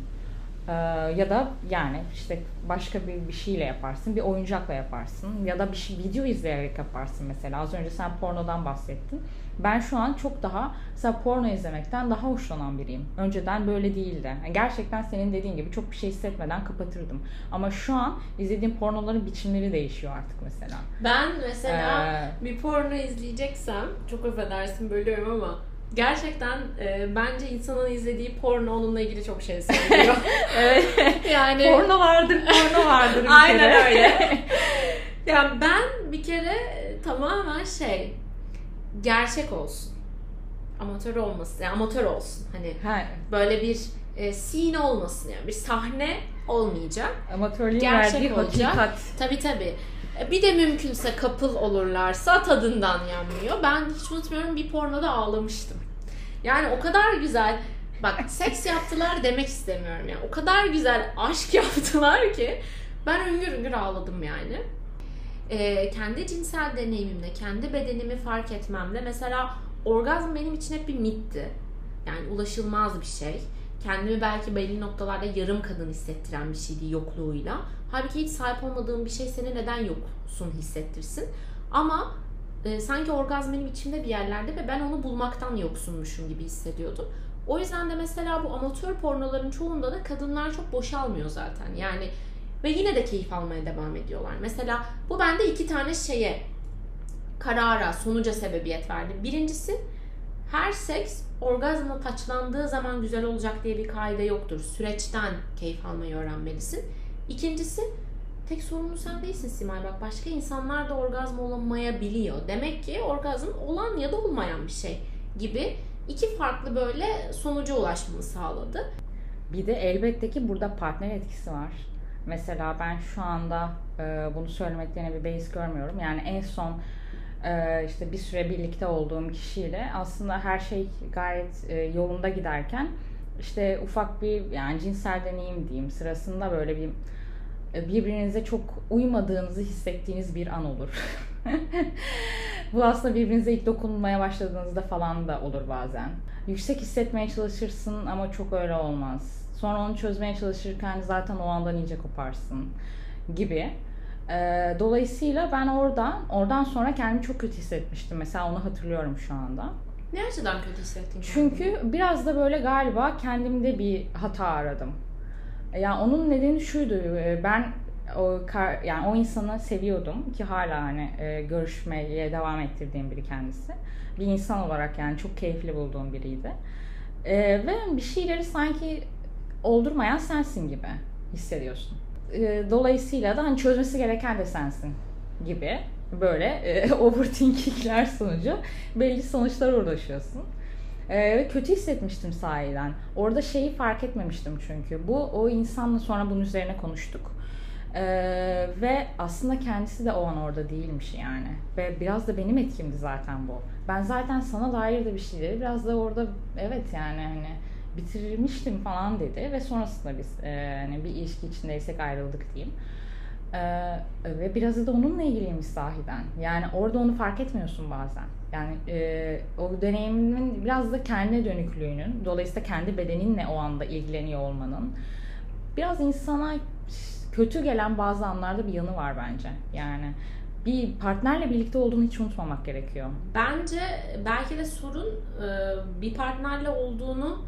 Ee, 0.69 0.73
ya 1.17 1.31
da 1.31 1.49
yani 1.71 2.01
işte 2.15 2.39
başka 2.69 3.01
bir, 3.07 3.29
bir 3.29 3.33
şeyle 3.33 3.65
yaparsın, 3.65 4.17
bir 4.17 4.21
oyuncakla 4.21 4.75
yaparsın 4.75 5.45
ya 5.45 5.59
da 5.59 5.73
bir 5.73 5.77
şey, 5.77 5.99
video 5.99 6.25
izleyerek 6.25 6.79
yaparsın 6.79 7.27
mesela. 7.27 7.61
Az 7.61 7.75
önce 7.75 7.91
sen 7.91 8.11
pornodan 8.21 8.65
bahsettin. 8.65 9.21
Ben 9.59 9.81
şu 9.81 9.99
an 9.99 10.13
çok 10.13 10.43
daha 10.43 10.75
mesela 10.93 11.23
porno 11.25 11.49
izlemekten 11.49 12.11
daha 12.11 12.23
hoşlanan 12.23 12.79
biriyim. 12.79 13.05
Önceden 13.17 13.67
böyle 13.67 13.95
değildi. 13.95 14.37
Yani 14.45 14.53
gerçekten 14.53 15.03
senin 15.03 15.33
dediğin 15.33 15.57
gibi 15.57 15.71
çok 15.71 15.91
bir 15.91 15.97
şey 15.97 16.11
hissetmeden 16.11 16.65
kapatırdım. 16.65 17.23
Ama 17.53 17.71
şu 17.71 17.95
an 17.95 18.19
izlediğim 18.39 18.77
pornoların 18.77 19.27
biçimleri 19.27 19.73
değişiyor 19.73 20.13
artık 20.17 20.37
mesela. 20.43 20.77
Ben 21.05 21.29
mesela 21.41 22.07
ee, 22.07 22.45
bir 22.45 22.59
porno 22.59 22.95
izleyeceksem 22.95 23.85
çok 24.11 24.27
affedersin 24.27 24.91
bölüyorum 24.91 25.43
ama 25.43 25.59
gerçekten 25.95 26.59
e, 26.81 27.09
bence 27.17 27.49
insanın 27.51 27.91
izlediği 27.91 28.39
porno 28.41 28.73
onunla 28.77 29.01
ilgili 29.01 29.25
çok 29.25 29.43
şey 29.43 29.63
söylüyor. 29.63 30.17
evet. 30.59 30.85
Yani 31.33 31.63
porno 31.63 31.99
vardır, 31.99 32.39
porno 32.47 32.87
vardır. 32.87 33.25
Bir 33.25 33.43
Aynen 33.43 33.59
kere. 33.59 33.85
öyle. 33.85 34.39
yani 35.27 35.61
ben 35.61 36.13
bir 36.13 36.23
kere 36.23 36.55
e, 36.55 37.03
tamamen 37.03 37.65
şey 37.65 38.15
gerçek 39.01 39.53
olsun. 39.53 39.93
Amatör 40.81 41.17
olmasın. 41.17 41.65
Yani 41.65 41.73
amatör 41.73 42.05
olsun. 42.05 42.47
Hani 42.53 42.75
ha. 42.83 43.03
böyle 43.31 43.63
bir 43.63 43.81
e, 44.17 44.33
scene 44.33 44.79
olmasın 44.79 45.31
yani. 45.31 45.47
Bir 45.47 45.53
sahne 45.53 46.17
olmayacak. 46.49 47.17
Amatörlüğün 47.35 47.79
gerçek 47.79 48.15
verdiği 48.15 48.33
olacak. 48.35 48.77
hakikat. 48.77 48.99
Tabii 49.19 49.39
tabii. 49.39 49.75
E, 50.21 50.31
bir 50.31 50.43
de 50.43 50.53
mümkünse 50.53 51.17
kapıl 51.17 51.55
olurlarsa 51.55 52.43
tadından 52.43 53.07
yanmıyor. 53.07 53.63
Ben 53.63 53.85
hiç 54.01 54.13
unutmuyorum 54.13 54.57
bir 54.57 54.71
pornoda 54.71 55.11
ağlamıştım. 55.11 55.79
Yani 56.45 56.69
o 56.69 56.81
kadar 56.81 57.15
güzel 57.15 57.63
bak 58.03 58.25
seks 58.29 58.67
yaptılar 58.67 59.23
demek 59.23 59.47
istemiyorum 59.47 60.09
yani. 60.09 60.21
O 60.29 60.31
kadar 60.31 60.67
güzel 60.67 61.15
aşk 61.17 61.55
yaptılar 61.55 62.33
ki 62.33 62.63
ben 63.07 63.29
üngür 63.29 63.53
üngür 63.53 63.73
ağladım 63.73 64.23
yani. 64.23 64.63
Ee, 65.51 65.91
kendi 65.91 66.27
cinsel 66.27 66.77
deneyimimle, 66.77 67.33
kendi 67.33 67.73
bedenimi 67.73 68.17
fark 68.17 68.53
etmemle 68.53 69.01
mesela 69.01 69.55
orgazm 69.85 70.35
benim 70.35 70.55
için 70.55 70.75
hep 70.75 70.89
bir 70.89 70.99
mitti. 70.99 71.49
Yani 72.07 72.29
ulaşılmaz 72.29 73.01
bir 73.01 73.07
şey. 73.07 73.41
Kendimi 73.87 74.21
belki 74.21 74.57
belli 74.57 74.81
noktalarda 74.81 75.25
yarım 75.25 75.63
kadın 75.63 75.89
hissettiren 75.91 76.53
bir 76.53 76.57
şeydi 76.57 76.93
yokluğuyla. 76.93 77.61
Halbuki 77.91 78.21
hiç 78.21 78.31
sahip 78.31 78.65
olmadığım 78.65 79.05
bir 79.05 79.11
şey 79.11 79.27
seni 79.29 79.55
neden 79.55 79.85
yoksun 79.85 80.51
hissettirsin. 80.59 81.29
Ama 81.71 82.15
e, 82.65 82.81
sanki 82.81 83.13
orgazm 83.13 83.53
benim 83.53 83.67
içimde 83.67 84.03
bir 84.03 84.09
yerlerde 84.09 84.57
ve 84.57 84.69
ben 84.69 84.81
onu 84.81 85.03
bulmaktan 85.03 85.57
yoksunmuşum 85.57 86.29
gibi 86.29 86.45
hissediyordum. 86.45 87.09
O 87.47 87.59
yüzden 87.59 87.91
de 87.91 87.95
mesela 87.95 88.45
bu 88.45 88.55
amatör 88.55 88.95
pornoların 88.95 89.51
çoğunda 89.51 89.93
da 89.93 90.03
kadınlar 90.03 90.53
çok 90.53 90.73
boşalmıyor 90.73 91.29
zaten. 91.29 91.75
Yani 91.77 92.11
ve 92.65 92.71
yine 92.71 92.95
de 92.95 93.05
keyif 93.05 93.33
almaya 93.33 93.67
devam 93.67 93.97
ediyorlar. 93.97 94.33
Mesela 94.41 94.87
bu 95.09 95.19
bende 95.19 95.53
iki 95.53 95.67
tane 95.67 95.95
şeye 95.95 96.43
karara, 97.39 97.93
sonuca 97.93 98.33
sebebiyet 98.33 98.91
verdi. 98.91 99.13
Birincisi 99.23 99.81
her 100.53 100.73
seks 100.73 101.23
orgazmla 101.41 102.01
taçlandığı 102.01 102.69
zaman 102.69 103.01
güzel 103.01 103.25
olacak 103.25 103.55
diye 103.65 103.79
bir 103.79 103.89
kaide 103.89 104.23
yoktur. 104.23 104.61
Süreçten 104.61 105.35
keyif 105.57 105.87
almayı 105.87 106.17
öğrenmelisin. 106.17 106.85
İkincisi 107.29 107.83
tek 108.49 108.63
sorumlu 108.63 108.97
sen 108.97 109.23
değilsin 109.23 109.49
Simay. 109.49 109.85
Bak 109.85 110.01
başka 110.01 110.31
insanlar 110.31 110.89
da 110.89 110.95
orgazm 110.95 111.39
olamayabiliyor. 111.39 112.37
Demek 112.49 112.85
ki 112.85 113.03
orgazm 113.03 113.49
olan 113.67 113.97
ya 113.97 114.13
da 114.13 114.17
olmayan 114.17 114.67
bir 114.67 114.73
şey 114.73 115.01
gibi 115.39 115.77
iki 116.09 116.37
farklı 116.37 116.77
böyle 116.77 117.33
sonuca 117.33 117.75
ulaşmamı 117.75 118.23
sağladı. 118.23 118.93
Bir 119.53 119.67
de 119.67 119.73
elbette 119.73 120.31
ki 120.31 120.49
burada 120.49 120.77
partner 120.77 121.11
etkisi 121.11 121.51
var. 121.51 121.73
Mesela 122.27 122.77
ben 122.81 122.99
şu 122.99 123.23
anda 123.23 123.71
e, 123.99 124.31
bunu 124.35 124.49
söylemeklerine 124.49 125.15
bir 125.15 125.25
beis 125.25 125.51
görmüyorum. 125.51 126.01
Yani 126.01 126.21
en 126.21 126.41
son 126.41 126.81
işte 127.87 128.13
bir 128.13 128.19
süre 128.19 128.51
birlikte 128.51 128.87
olduğum 128.87 129.29
kişiyle 129.33 129.91
aslında 129.95 130.45
her 130.45 130.59
şey 130.59 130.87
gayet 131.13 131.71
e, 131.71 131.81
yolunda 131.81 132.29
giderken 132.29 132.89
işte 133.41 133.81
ufak 133.85 134.23
bir 134.23 134.51
yani 134.51 134.81
cinsel 134.81 135.21
deneyim 135.25 135.69
diyeyim 135.69 135.91
sırasında 135.91 136.51
böyle 136.51 136.77
bir 136.77 136.89
e, 137.75 137.89
birbirinize 137.89 138.45
çok 138.45 138.63
uymadığınızı 138.91 139.61
hissettiğiniz 139.61 140.35
bir 140.35 140.47
an 140.47 140.65
olur. 140.65 140.89
Bu 142.73 142.85
aslında 142.85 143.15
birbirinize 143.15 143.53
ilk 143.53 143.67
dokunmaya 143.67 144.21
başladığınızda 144.21 144.81
falan 144.81 145.29
da 145.29 145.41
olur 145.41 145.69
bazen. 145.69 146.11
Yüksek 146.47 146.81
hissetmeye 146.81 147.29
çalışırsın 147.29 148.07
ama 148.07 148.33
çok 148.33 148.53
öyle 148.53 148.75
olmaz. 148.75 149.49
Sonra 149.61 149.79
onu 149.81 149.97
çözmeye 149.97 150.37
çalışırken 150.37 151.01
zaten 151.01 151.37
o 151.37 151.47
andan 151.47 151.77
iyice 151.77 151.99
koparsın 151.99 152.69
gibi. 153.37 153.71
Ee, 154.31 154.77
dolayısıyla 154.79 155.49
ben 155.53 155.67
oradan 155.67 156.29
oradan 156.31 156.65
sonra 156.65 156.95
kendimi 156.95 157.23
çok 157.23 157.41
kötü 157.41 157.57
hissetmiştim. 157.57 158.19
Mesela 158.19 158.51
onu 158.51 158.65
hatırlıyorum 158.65 159.19
şu 159.19 159.35
anda. 159.35 159.73
Ne 160.13 160.25
açıdan 160.25 160.63
kötü 160.63 160.83
hissettin? 160.83 161.21
Çünkü 161.21 161.81
biraz 161.83 162.27
da 162.27 162.37
böyle 162.37 162.59
galiba 162.59 163.17
kendimde 163.17 163.79
bir 163.79 164.07
hata 164.13 164.47
aradım. 164.47 164.93
Yani 165.79 166.03
onun 166.03 166.31
nedeni 166.31 166.61
şuydu. 166.61 166.95
E, 166.95 167.41
ben 167.45 167.73
o 168.17 168.41
kar, 168.47 168.83
yani 168.83 169.07
o 169.07 169.17
insanı 169.17 169.61
seviyordum 169.61 170.33
ki 170.33 170.45
hala 170.45 170.83
hani 170.83 171.11
e, 171.19 171.43
görüşmeye 171.43 172.33
devam 172.33 172.61
ettirdiğim 172.61 173.11
biri 173.11 173.23
kendisi. 173.23 173.73
Bir 174.19 174.27
insan 174.27 174.67
olarak 174.67 174.99
yani 174.99 175.19
çok 175.19 175.37
keyifli 175.37 175.75
bulduğum 175.75 176.13
biriydi. 176.13 176.53
E, 177.25 177.37
ve 177.67 177.97
bir 177.97 178.03
şeyleri 178.03 178.45
sanki 178.45 179.05
oldurmayan 179.63 180.19
sensin 180.19 180.69
gibi 180.69 180.89
hissediyorsun. 181.33 181.99
E, 182.33 182.65
dolayısıyla 182.71 183.37
da 183.37 183.45
hani 183.45 183.57
çözmesi 183.57 183.99
gereken 183.99 184.39
de 184.39 184.47
sensin 184.47 184.95
gibi 185.47 185.79
böyle 186.21 186.45
e, 186.45 186.93
overthinkingler 187.01 188.07
sonucu 188.07 188.59
belli 188.97 189.23
sonuçlar 189.23 189.73
ulaşıyorsun. 189.73 190.43
Ee, 191.11 191.49
kötü 191.49 191.73
hissetmiştim 191.73 192.33
sahiden. 192.33 192.93
Orada 193.17 193.43
şeyi 193.43 193.73
fark 193.73 194.05
etmemiştim 194.05 194.59
çünkü. 194.67 195.09
Bu 195.09 195.25
o 195.25 195.49
insanla 195.49 195.99
sonra 195.99 196.31
bunun 196.31 196.41
üzerine 196.41 196.77
konuştuk. 196.77 197.33
Ee, 197.95 198.67
ve 198.81 199.07
aslında 199.19 199.59
kendisi 199.59 200.05
de 200.05 200.13
o 200.13 200.25
an 200.25 200.37
orada 200.37 200.69
değilmiş 200.69 201.15
yani. 201.15 201.49
Ve 201.77 202.01
biraz 202.01 202.29
da 202.29 202.37
benim 202.37 202.59
etkimdi 202.59 202.97
zaten 202.97 203.49
bu. 203.49 203.63
Ben 203.89 204.03
zaten 204.03 204.41
sana 204.41 204.73
dair 204.73 205.05
de 205.05 205.15
bir 205.15 205.19
şeyleri 205.19 205.61
biraz 205.61 205.87
da 205.87 205.97
orada 205.97 206.27
evet 206.59 206.85
yani 206.95 207.23
hani 207.23 207.57
bitirmiştim 207.97 208.79
falan 208.79 209.21
dedi 209.21 209.49
ve 209.53 209.61
sonrasında 209.61 210.19
biz 210.19 210.45
e, 210.45 210.83
hani 210.87 211.05
bir 211.05 211.11
ilişki 211.11 211.47
içindeysek 211.47 212.01
ayrıldık 212.01 212.55
diyeyim. 212.55 212.75
Ee, 213.55 213.99
ve 214.25 214.55
biraz 214.55 214.87
da 214.87 214.93
onunla 214.93 215.23
ilgiliymiş 215.23 215.67
sahiden. 215.67 216.25
Yani 216.41 216.65
orada 216.75 216.99
onu 216.99 217.15
fark 217.15 217.41
etmiyorsun 217.41 217.91
bazen. 217.91 218.25
Yani 218.53 218.77
e, 218.89 219.41
o 219.59 219.81
deneyimin 219.81 220.65
biraz 220.65 220.93
da 220.93 221.03
kendine 221.03 221.45
dönüklüğünün, 221.45 222.23
dolayısıyla 222.25 222.63
kendi 222.63 222.97
bedeninle 222.97 223.47
o 223.47 223.57
anda 223.57 223.85
ilgileniyor 223.85 224.41
olmanın 224.41 224.93
biraz 225.77 226.01
insana 226.01 226.55
kötü 227.33 227.63
gelen 227.63 227.99
bazı 227.99 228.27
anlarda 228.27 228.67
bir 228.67 228.73
yanı 228.73 228.97
var 228.97 229.15
bence. 229.17 229.49
Yani 229.75 230.13
bir 230.67 230.93
partnerle 230.99 231.51
birlikte 231.51 231.79
olduğunu 231.79 232.03
hiç 232.03 232.21
unutmamak 232.21 232.65
gerekiyor. 232.65 233.07
Bence 233.35 233.81
belki 234.25 234.59
de 234.59 234.65
sorun 234.65 235.07
e, 235.07 236.01
bir 236.01 236.15
partnerle 236.15 236.71
olduğunu 236.71 237.39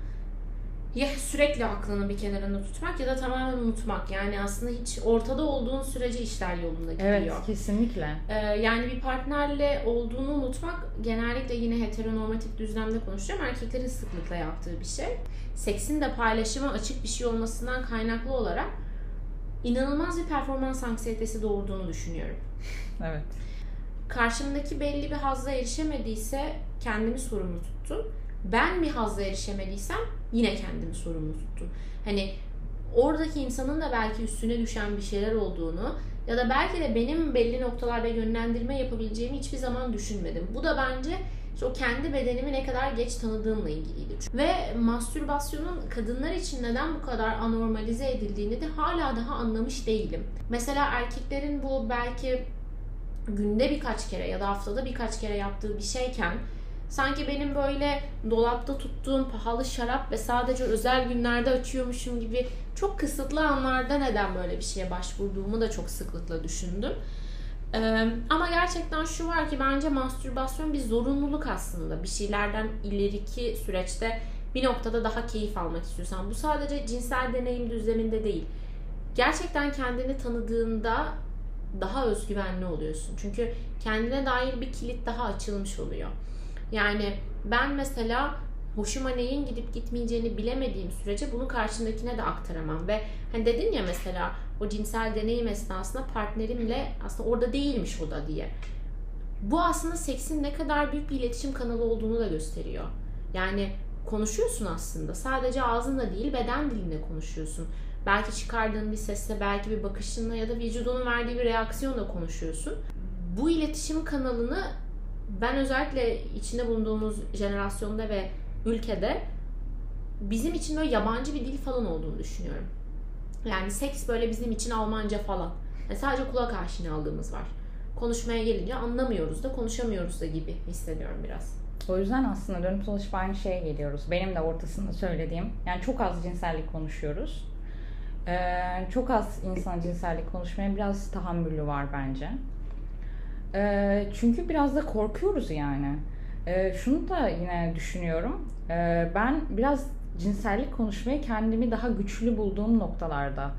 ya 0.94 1.08
sürekli 1.08 1.64
aklını 1.64 2.08
bir 2.08 2.18
kenarında 2.18 2.62
tutmak 2.62 3.00
ya 3.00 3.06
da 3.06 3.16
tamamen 3.16 3.58
unutmak. 3.58 4.10
Yani 4.10 4.40
aslında 4.40 4.72
hiç 4.72 4.98
ortada 5.04 5.42
olduğun 5.42 5.82
sürece 5.82 6.18
işler 6.18 6.56
yolunda 6.56 6.92
gidiyor. 6.92 7.10
Evet 7.10 7.32
kesinlikle. 7.46 8.16
Ee, 8.28 8.34
yani 8.34 8.86
bir 8.86 9.00
partnerle 9.00 9.82
olduğunu 9.86 10.30
unutmak 10.30 10.86
genellikle 11.00 11.54
yine 11.54 11.86
heteronormatif 11.86 12.58
düzlemde 12.58 13.00
konuşacağım. 13.00 13.42
Erkeklerin 13.42 13.86
sıklıkla 13.86 14.36
yaptığı 14.36 14.80
bir 14.80 14.84
şey. 14.84 15.18
Seksin 15.54 16.00
de 16.00 16.14
paylaşıma 16.14 16.70
açık 16.70 17.02
bir 17.02 17.08
şey 17.08 17.26
olmasından 17.26 17.84
kaynaklı 17.84 18.32
olarak 18.32 18.70
inanılmaz 19.64 20.18
bir 20.18 20.24
performans 20.24 20.84
anksiyetesi 20.84 21.42
doğurduğunu 21.42 21.88
düşünüyorum. 21.88 22.36
evet. 23.04 23.22
Karşımdaki 24.08 24.80
belli 24.80 25.10
bir 25.10 25.16
hazla 25.16 25.50
erişemediyse 25.50 26.52
kendimi 26.80 27.18
sorumlu 27.18 27.60
tuttum. 27.62 28.12
Ben 28.44 28.82
bir 28.82 28.90
hazla 28.90 29.22
erişemediysem 29.22 29.98
yine 30.32 30.54
kendimi 30.54 30.94
sorumlu 30.94 31.32
tuttum. 31.32 31.68
Hani 32.04 32.32
oradaki 32.94 33.40
insanın 33.40 33.80
da 33.80 33.90
belki 33.92 34.22
üstüne 34.22 34.58
düşen 34.58 34.96
bir 34.96 35.02
şeyler 35.02 35.34
olduğunu 35.34 35.94
ya 36.26 36.36
da 36.36 36.50
belki 36.50 36.80
de 36.80 36.94
benim 36.94 37.34
belli 37.34 37.60
noktalarda 37.60 38.08
yönlendirme 38.08 38.78
yapabileceğimi 38.78 39.38
hiçbir 39.38 39.58
zaman 39.58 39.92
düşünmedim. 39.92 40.46
Bu 40.54 40.64
da 40.64 40.76
bence 40.76 41.18
işte 41.54 41.66
o 41.66 41.72
kendi 41.72 42.12
bedenimi 42.12 42.52
ne 42.52 42.66
kadar 42.66 42.92
geç 42.92 43.14
tanıdığımla 43.14 43.68
ilgiliydi. 43.68 44.14
Ve 44.34 44.74
mastürbasyonun 44.74 45.80
kadınlar 45.90 46.32
için 46.32 46.62
neden 46.62 46.94
bu 46.94 47.02
kadar 47.02 47.28
anormalize 47.28 48.10
edildiğini 48.10 48.60
de 48.60 48.66
hala 48.66 49.16
daha 49.16 49.34
anlamış 49.34 49.86
değilim. 49.86 50.24
Mesela 50.50 50.86
erkeklerin 50.86 51.62
bu 51.62 51.86
belki 51.90 52.44
günde 53.28 53.70
birkaç 53.70 54.10
kere 54.10 54.28
ya 54.28 54.40
da 54.40 54.48
haftada 54.48 54.84
birkaç 54.84 55.20
kere 55.20 55.36
yaptığı 55.36 55.78
bir 55.78 55.82
şeyken 55.82 56.32
sanki 56.88 57.28
benim 57.28 57.54
böyle 57.54 58.02
dolapta 58.30 58.78
tuttuğum 58.78 59.28
pahalı 59.32 59.64
şarap 59.64 60.12
ve 60.12 60.16
sadece 60.16 60.64
özel 60.64 61.08
günlerde 61.08 61.50
açıyormuşum 61.50 62.20
gibi 62.20 62.46
çok 62.74 62.98
kısıtlı 62.98 63.48
anlarda 63.48 63.98
neden 63.98 64.34
böyle 64.34 64.58
bir 64.58 64.64
şeye 64.64 64.90
başvurduğumu 64.90 65.60
da 65.60 65.70
çok 65.70 65.90
sıklıkla 65.90 66.44
düşündüm. 66.44 66.92
Ee, 67.74 68.08
ama 68.30 68.50
gerçekten 68.50 69.04
şu 69.04 69.28
var 69.28 69.50
ki 69.50 69.60
bence 69.60 69.88
mastürbasyon 69.88 70.72
bir 70.72 70.80
zorunluluk 70.80 71.46
aslında. 71.46 72.02
Bir 72.02 72.08
şeylerden 72.08 72.68
ileriki 72.84 73.56
süreçte 73.64 74.20
bir 74.54 74.64
noktada 74.64 75.04
daha 75.04 75.26
keyif 75.26 75.58
almak 75.58 75.84
istiyorsan. 75.84 76.30
Bu 76.30 76.34
sadece 76.34 76.86
cinsel 76.86 77.32
deneyim 77.34 77.70
düzleminde 77.70 78.24
değil. 78.24 78.44
Gerçekten 79.14 79.72
kendini 79.72 80.18
tanıdığında 80.18 81.08
daha 81.80 82.06
özgüvenli 82.06 82.66
oluyorsun. 82.66 83.16
Çünkü 83.22 83.52
kendine 83.84 84.26
dair 84.26 84.60
bir 84.60 84.72
kilit 84.72 85.06
daha 85.06 85.24
açılmış 85.24 85.78
oluyor. 85.78 86.08
Yani 86.72 87.18
ben 87.44 87.74
mesela 87.74 88.34
hoşuma 88.76 89.10
neyin 89.10 89.46
gidip 89.46 89.74
gitmeyeceğini 89.74 90.38
bilemediğim 90.38 90.90
sürece 90.90 91.32
bunu 91.32 91.48
karşındakine 91.48 92.18
de 92.18 92.22
aktaramam 92.22 92.88
ve 92.88 93.02
hani 93.32 93.46
dedin 93.46 93.72
ya 93.72 93.82
mesela 93.86 94.32
o 94.60 94.68
cinsel 94.68 95.14
deneyim 95.14 95.48
esnasında 95.48 96.06
partnerimle 96.14 96.92
aslında 97.06 97.28
orada 97.28 97.52
değilmiş 97.52 98.00
o 98.00 98.10
da 98.10 98.28
diye. 98.28 98.50
Bu 99.42 99.60
aslında 99.60 99.96
seksin 99.96 100.42
ne 100.42 100.52
kadar 100.52 100.92
büyük 100.92 101.10
bir 101.10 101.20
iletişim 101.20 101.52
kanalı 101.52 101.84
olduğunu 101.84 102.18
da 102.18 102.28
gösteriyor. 102.28 102.84
Yani 103.34 103.72
konuşuyorsun 104.06 104.66
aslında. 104.66 105.14
Sadece 105.14 105.62
ağzınla 105.62 106.10
değil 106.12 106.32
beden 106.32 106.70
dilinde 106.70 107.00
konuşuyorsun. 107.00 107.68
Belki 108.06 108.36
çıkardığın 108.36 108.92
bir 108.92 108.96
sesle, 108.96 109.40
belki 109.40 109.70
bir 109.70 109.82
bakışınla 109.82 110.36
ya 110.36 110.48
da 110.48 110.54
vücudunun 110.54 111.06
verdiği 111.06 111.38
bir 111.38 111.44
reaksiyonla 111.44 112.08
konuşuyorsun. 112.08 112.74
Bu 113.38 113.50
iletişim 113.50 114.04
kanalını 114.04 114.64
ben 115.40 115.56
özellikle 115.56 116.24
içinde 116.24 116.68
bulunduğumuz 116.68 117.16
jenerasyonda 117.34 118.08
ve 118.08 118.28
ülkede 118.66 119.20
bizim 120.20 120.54
için 120.54 120.76
böyle 120.76 120.90
yabancı 120.90 121.34
bir 121.34 121.40
dil 121.40 121.58
falan 121.58 121.86
olduğunu 121.86 122.18
düşünüyorum. 122.18 122.64
Yani 123.44 123.70
seks 123.70 124.08
böyle 124.08 124.30
bizim 124.30 124.52
için 124.52 124.70
Almanca 124.70 125.18
falan. 125.18 125.52
Yani 125.88 125.98
sadece 125.98 126.30
kulak 126.30 126.54
aşinalığımız 126.54 127.32
var. 127.32 127.44
Konuşmaya 127.96 128.44
gelince 128.44 128.74
anlamıyoruz 128.74 129.42
da 129.42 129.52
konuşamıyoruz 129.52 130.20
da 130.20 130.26
gibi 130.26 130.56
hissediyorum 130.66 131.16
biraz. 131.24 131.58
O 131.88 131.98
yüzden 131.98 132.24
aslında 132.24 132.62
dönüp 132.62 132.86
dolaşıp 132.86 133.14
aynı 133.14 133.34
şeye 133.34 133.60
geliyoruz. 133.60 134.06
Benim 134.10 134.34
de 134.34 134.40
ortasında 134.40 134.92
söylediğim. 134.92 135.50
Yani 135.66 135.82
çok 135.82 136.00
az 136.00 136.22
cinsellik 136.22 136.72
konuşuyoruz. 136.72 137.48
Ee, 138.26 138.88
çok 138.90 139.10
az 139.10 139.40
insan 139.44 139.80
cinsellik 139.80 140.32
konuşmaya 140.32 140.74
biraz 140.74 141.10
tahammülü 141.10 141.66
var 141.66 141.86
bence. 141.92 142.30
Ee, 143.54 144.06
çünkü 144.14 144.48
biraz 144.48 144.76
da 144.76 144.86
korkuyoruz 144.86 145.50
yani. 145.50 145.96
Ee, 146.46 146.74
şunu 146.84 147.08
da 147.08 147.28
yine 147.28 147.72
düşünüyorum. 147.76 148.48
Ee, 148.70 149.10
ben 149.14 149.40
biraz 149.50 149.90
cinsellik 150.18 150.76
konuşmayı 150.76 151.22
kendimi 151.22 151.70
daha 151.70 151.88
güçlü 151.88 152.36
bulduğum 152.36 152.78
noktalarda 152.78 153.50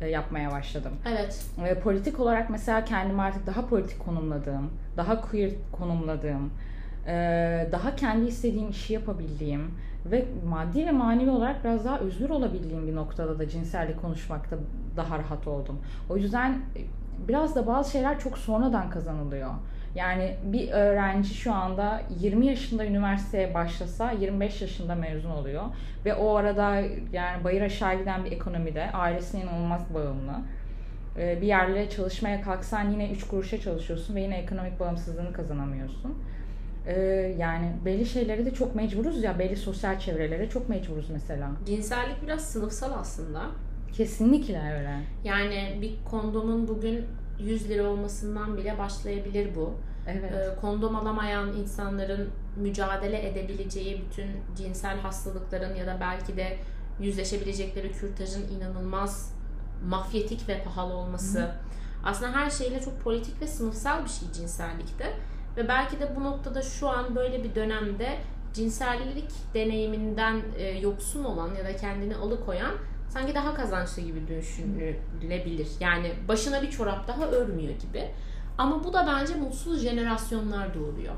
e, 0.00 0.08
yapmaya 0.08 0.50
başladım. 0.50 0.92
Evet. 1.08 1.46
E, 1.66 1.74
politik 1.80 2.20
olarak 2.20 2.50
mesela 2.50 2.84
kendimi 2.84 3.22
artık 3.22 3.46
daha 3.46 3.66
politik 3.66 3.98
konumladığım, 3.98 4.70
daha 4.96 5.20
queer 5.20 5.50
konumladığım, 5.72 6.46
e, 6.46 6.50
daha 7.72 7.96
kendi 7.96 8.26
istediğim 8.26 8.70
işi 8.70 8.92
yapabildiğim 8.92 9.70
ve 10.06 10.24
maddi 10.48 10.86
ve 10.86 10.90
manevi 10.90 11.30
olarak 11.30 11.64
biraz 11.64 11.84
daha 11.84 11.98
özgür 11.98 12.30
olabildiğim 12.30 12.86
bir 12.86 12.94
noktada 12.94 13.38
da 13.38 13.48
cinsellik 13.48 14.00
konuşmakta 14.00 14.56
daha 14.96 15.18
rahat 15.18 15.46
oldum. 15.46 15.78
O 16.10 16.16
yüzden 16.16 16.58
biraz 17.28 17.56
da 17.56 17.66
bazı 17.66 17.90
şeyler 17.90 18.20
çok 18.20 18.38
sonradan 18.38 18.90
kazanılıyor. 18.90 19.50
Yani 19.94 20.36
bir 20.44 20.70
öğrenci 20.70 21.34
şu 21.34 21.52
anda 21.52 22.02
20 22.20 22.46
yaşında 22.46 22.86
üniversiteye 22.86 23.54
başlasa 23.54 24.12
25 24.12 24.62
yaşında 24.62 24.94
mezun 24.94 25.30
oluyor. 25.30 25.62
Ve 26.04 26.14
o 26.14 26.36
arada 26.36 26.76
yani 27.12 27.44
bayır 27.44 27.62
aşağı 27.62 27.98
giden 27.98 28.24
bir 28.24 28.32
ekonomide 28.32 28.90
ailesine 28.92 29.42
inanılmaz 29.42 29.94
bağımlı. 29.94 30.32
Ee, 31.18 31.40
bir 31.40 31.46
yerlere 31.46 31.90
çalışmaya 31.90 32.42
kalksan 32.42 32.90
yine 32.90 33.10
3 33.10 33.26
kuruşa 33.26 33.60
çalışıyorsun 33.60 34.14
ve 34.14 34.20
yine 34.20 34.38
ekonomik 34.38 34.80
bağımsızlığını 34.80 35.32
kazanamıyorsun. 35.32 36.18
Ee, 36.86 37.00
yani 37.38 37.72
belli 37.84 38.06
şeylere 38.06 38.46
de 38.46 38.54
çok 38.54 38.74
mecburuz 38.74 39.22
ya 39.22 39.38
belli 39.38 39.56
sosyal 39.56 39.98
çevrelere 39.98 40.48
çok 40.48 40.68
mecburuz 40.68 41.10
mesela. 41.10 41.50
Cinsellik 41.66 42.22
biraz 42.22 42.40
sınıfsal 42.40 42.92
aslında. 42.92 43.42
Kesinlikle 43.92 44.60
öyle. 44.78 45.00
Yani 45.24 45.78
bir 45.82 46.04
kondomun 46.10 46.68
bugün 46.68 47.04
100 47.40 47.68
lira 47.68 47.86
olmasından 47.86 48.56
bile 48.56 48.78
başlayabilir 48.78 49.54
bu. 49.54 49.74
Evet. 50.08 50.32
Ee, 50.32 50.60
kondom 50.60 50.96
alamayan 50.96 51.52
insanların 51.56 52.28
mücadele 52.56 53.28
edebileceği 53.28 54.04
bütün 54.04 54.26
cinsel 54.56 54.98
hastalıkların 54.98 55.74
ya 55.74 55.86
da 55.86 55.96
belki 56.00 56.36
de 56.36 56.56
yüzleşebilecekleri 57.00 57.92
kürtajın 57.92 58.48
inanılmaz 58.48 59.34
mafyetik 59.88 60.48
ve 60.48 60.62
pahalı 60.64 60.94
olması. 60.94 61.40
Hı. 61.40 61.50
Aslında 62.04 62.32
her 62.32 62.50
şeyle 62.50 62.80
çok 62.80 63.00
politik 63.00 63.42
ve 63.42 63.46
sınıfsal 63.46 64.04
bir 64.04 64.08
şey 64.08 64.32
cinsellikte. 64.32 65.12
Ve 65.56 65.68
belki 65.68 66.00
de 66.00 66.16
bu 66.16 66.24
noktada 66.24 66.62
şu 66.62 66.88
an 66.88 67.16
böyle 67.16 67.44
bir 67.44 67.54
dönemde 67.54 68.18
cinsellik 68.54 69.30
deneyiminden 69.54 70.42
e, 70.56 70.64
yoksun 70.64 71.24
olan 71.24 71.54
ya 71.54 71.64
da 71.64 71.76
kendini 71.76 72.16
alıkoyan 72.16 72.72
sanki 73.08 73.34
daha 73.34 73.54
kazançlı 73.54 74.02
gibi 74.02 74.28
düşünülebilir. 74.28 75.68
Yani 75.80 76.12
başına 76.28 76.62
bir 76.62 76.70
çorap 76.70 77.08
daha 77.08 77.26
örmüyor 77.26 77.74
gibi. 77.74 78.10
Ama 78.58 78.84
bu 78.84 78.92
da 78.92 79.06
bence 79.06 79.34
mutsuz 79.34 79.82
jenerasyonlar 79.82 80.74
doğuruyor. 80.74 81.14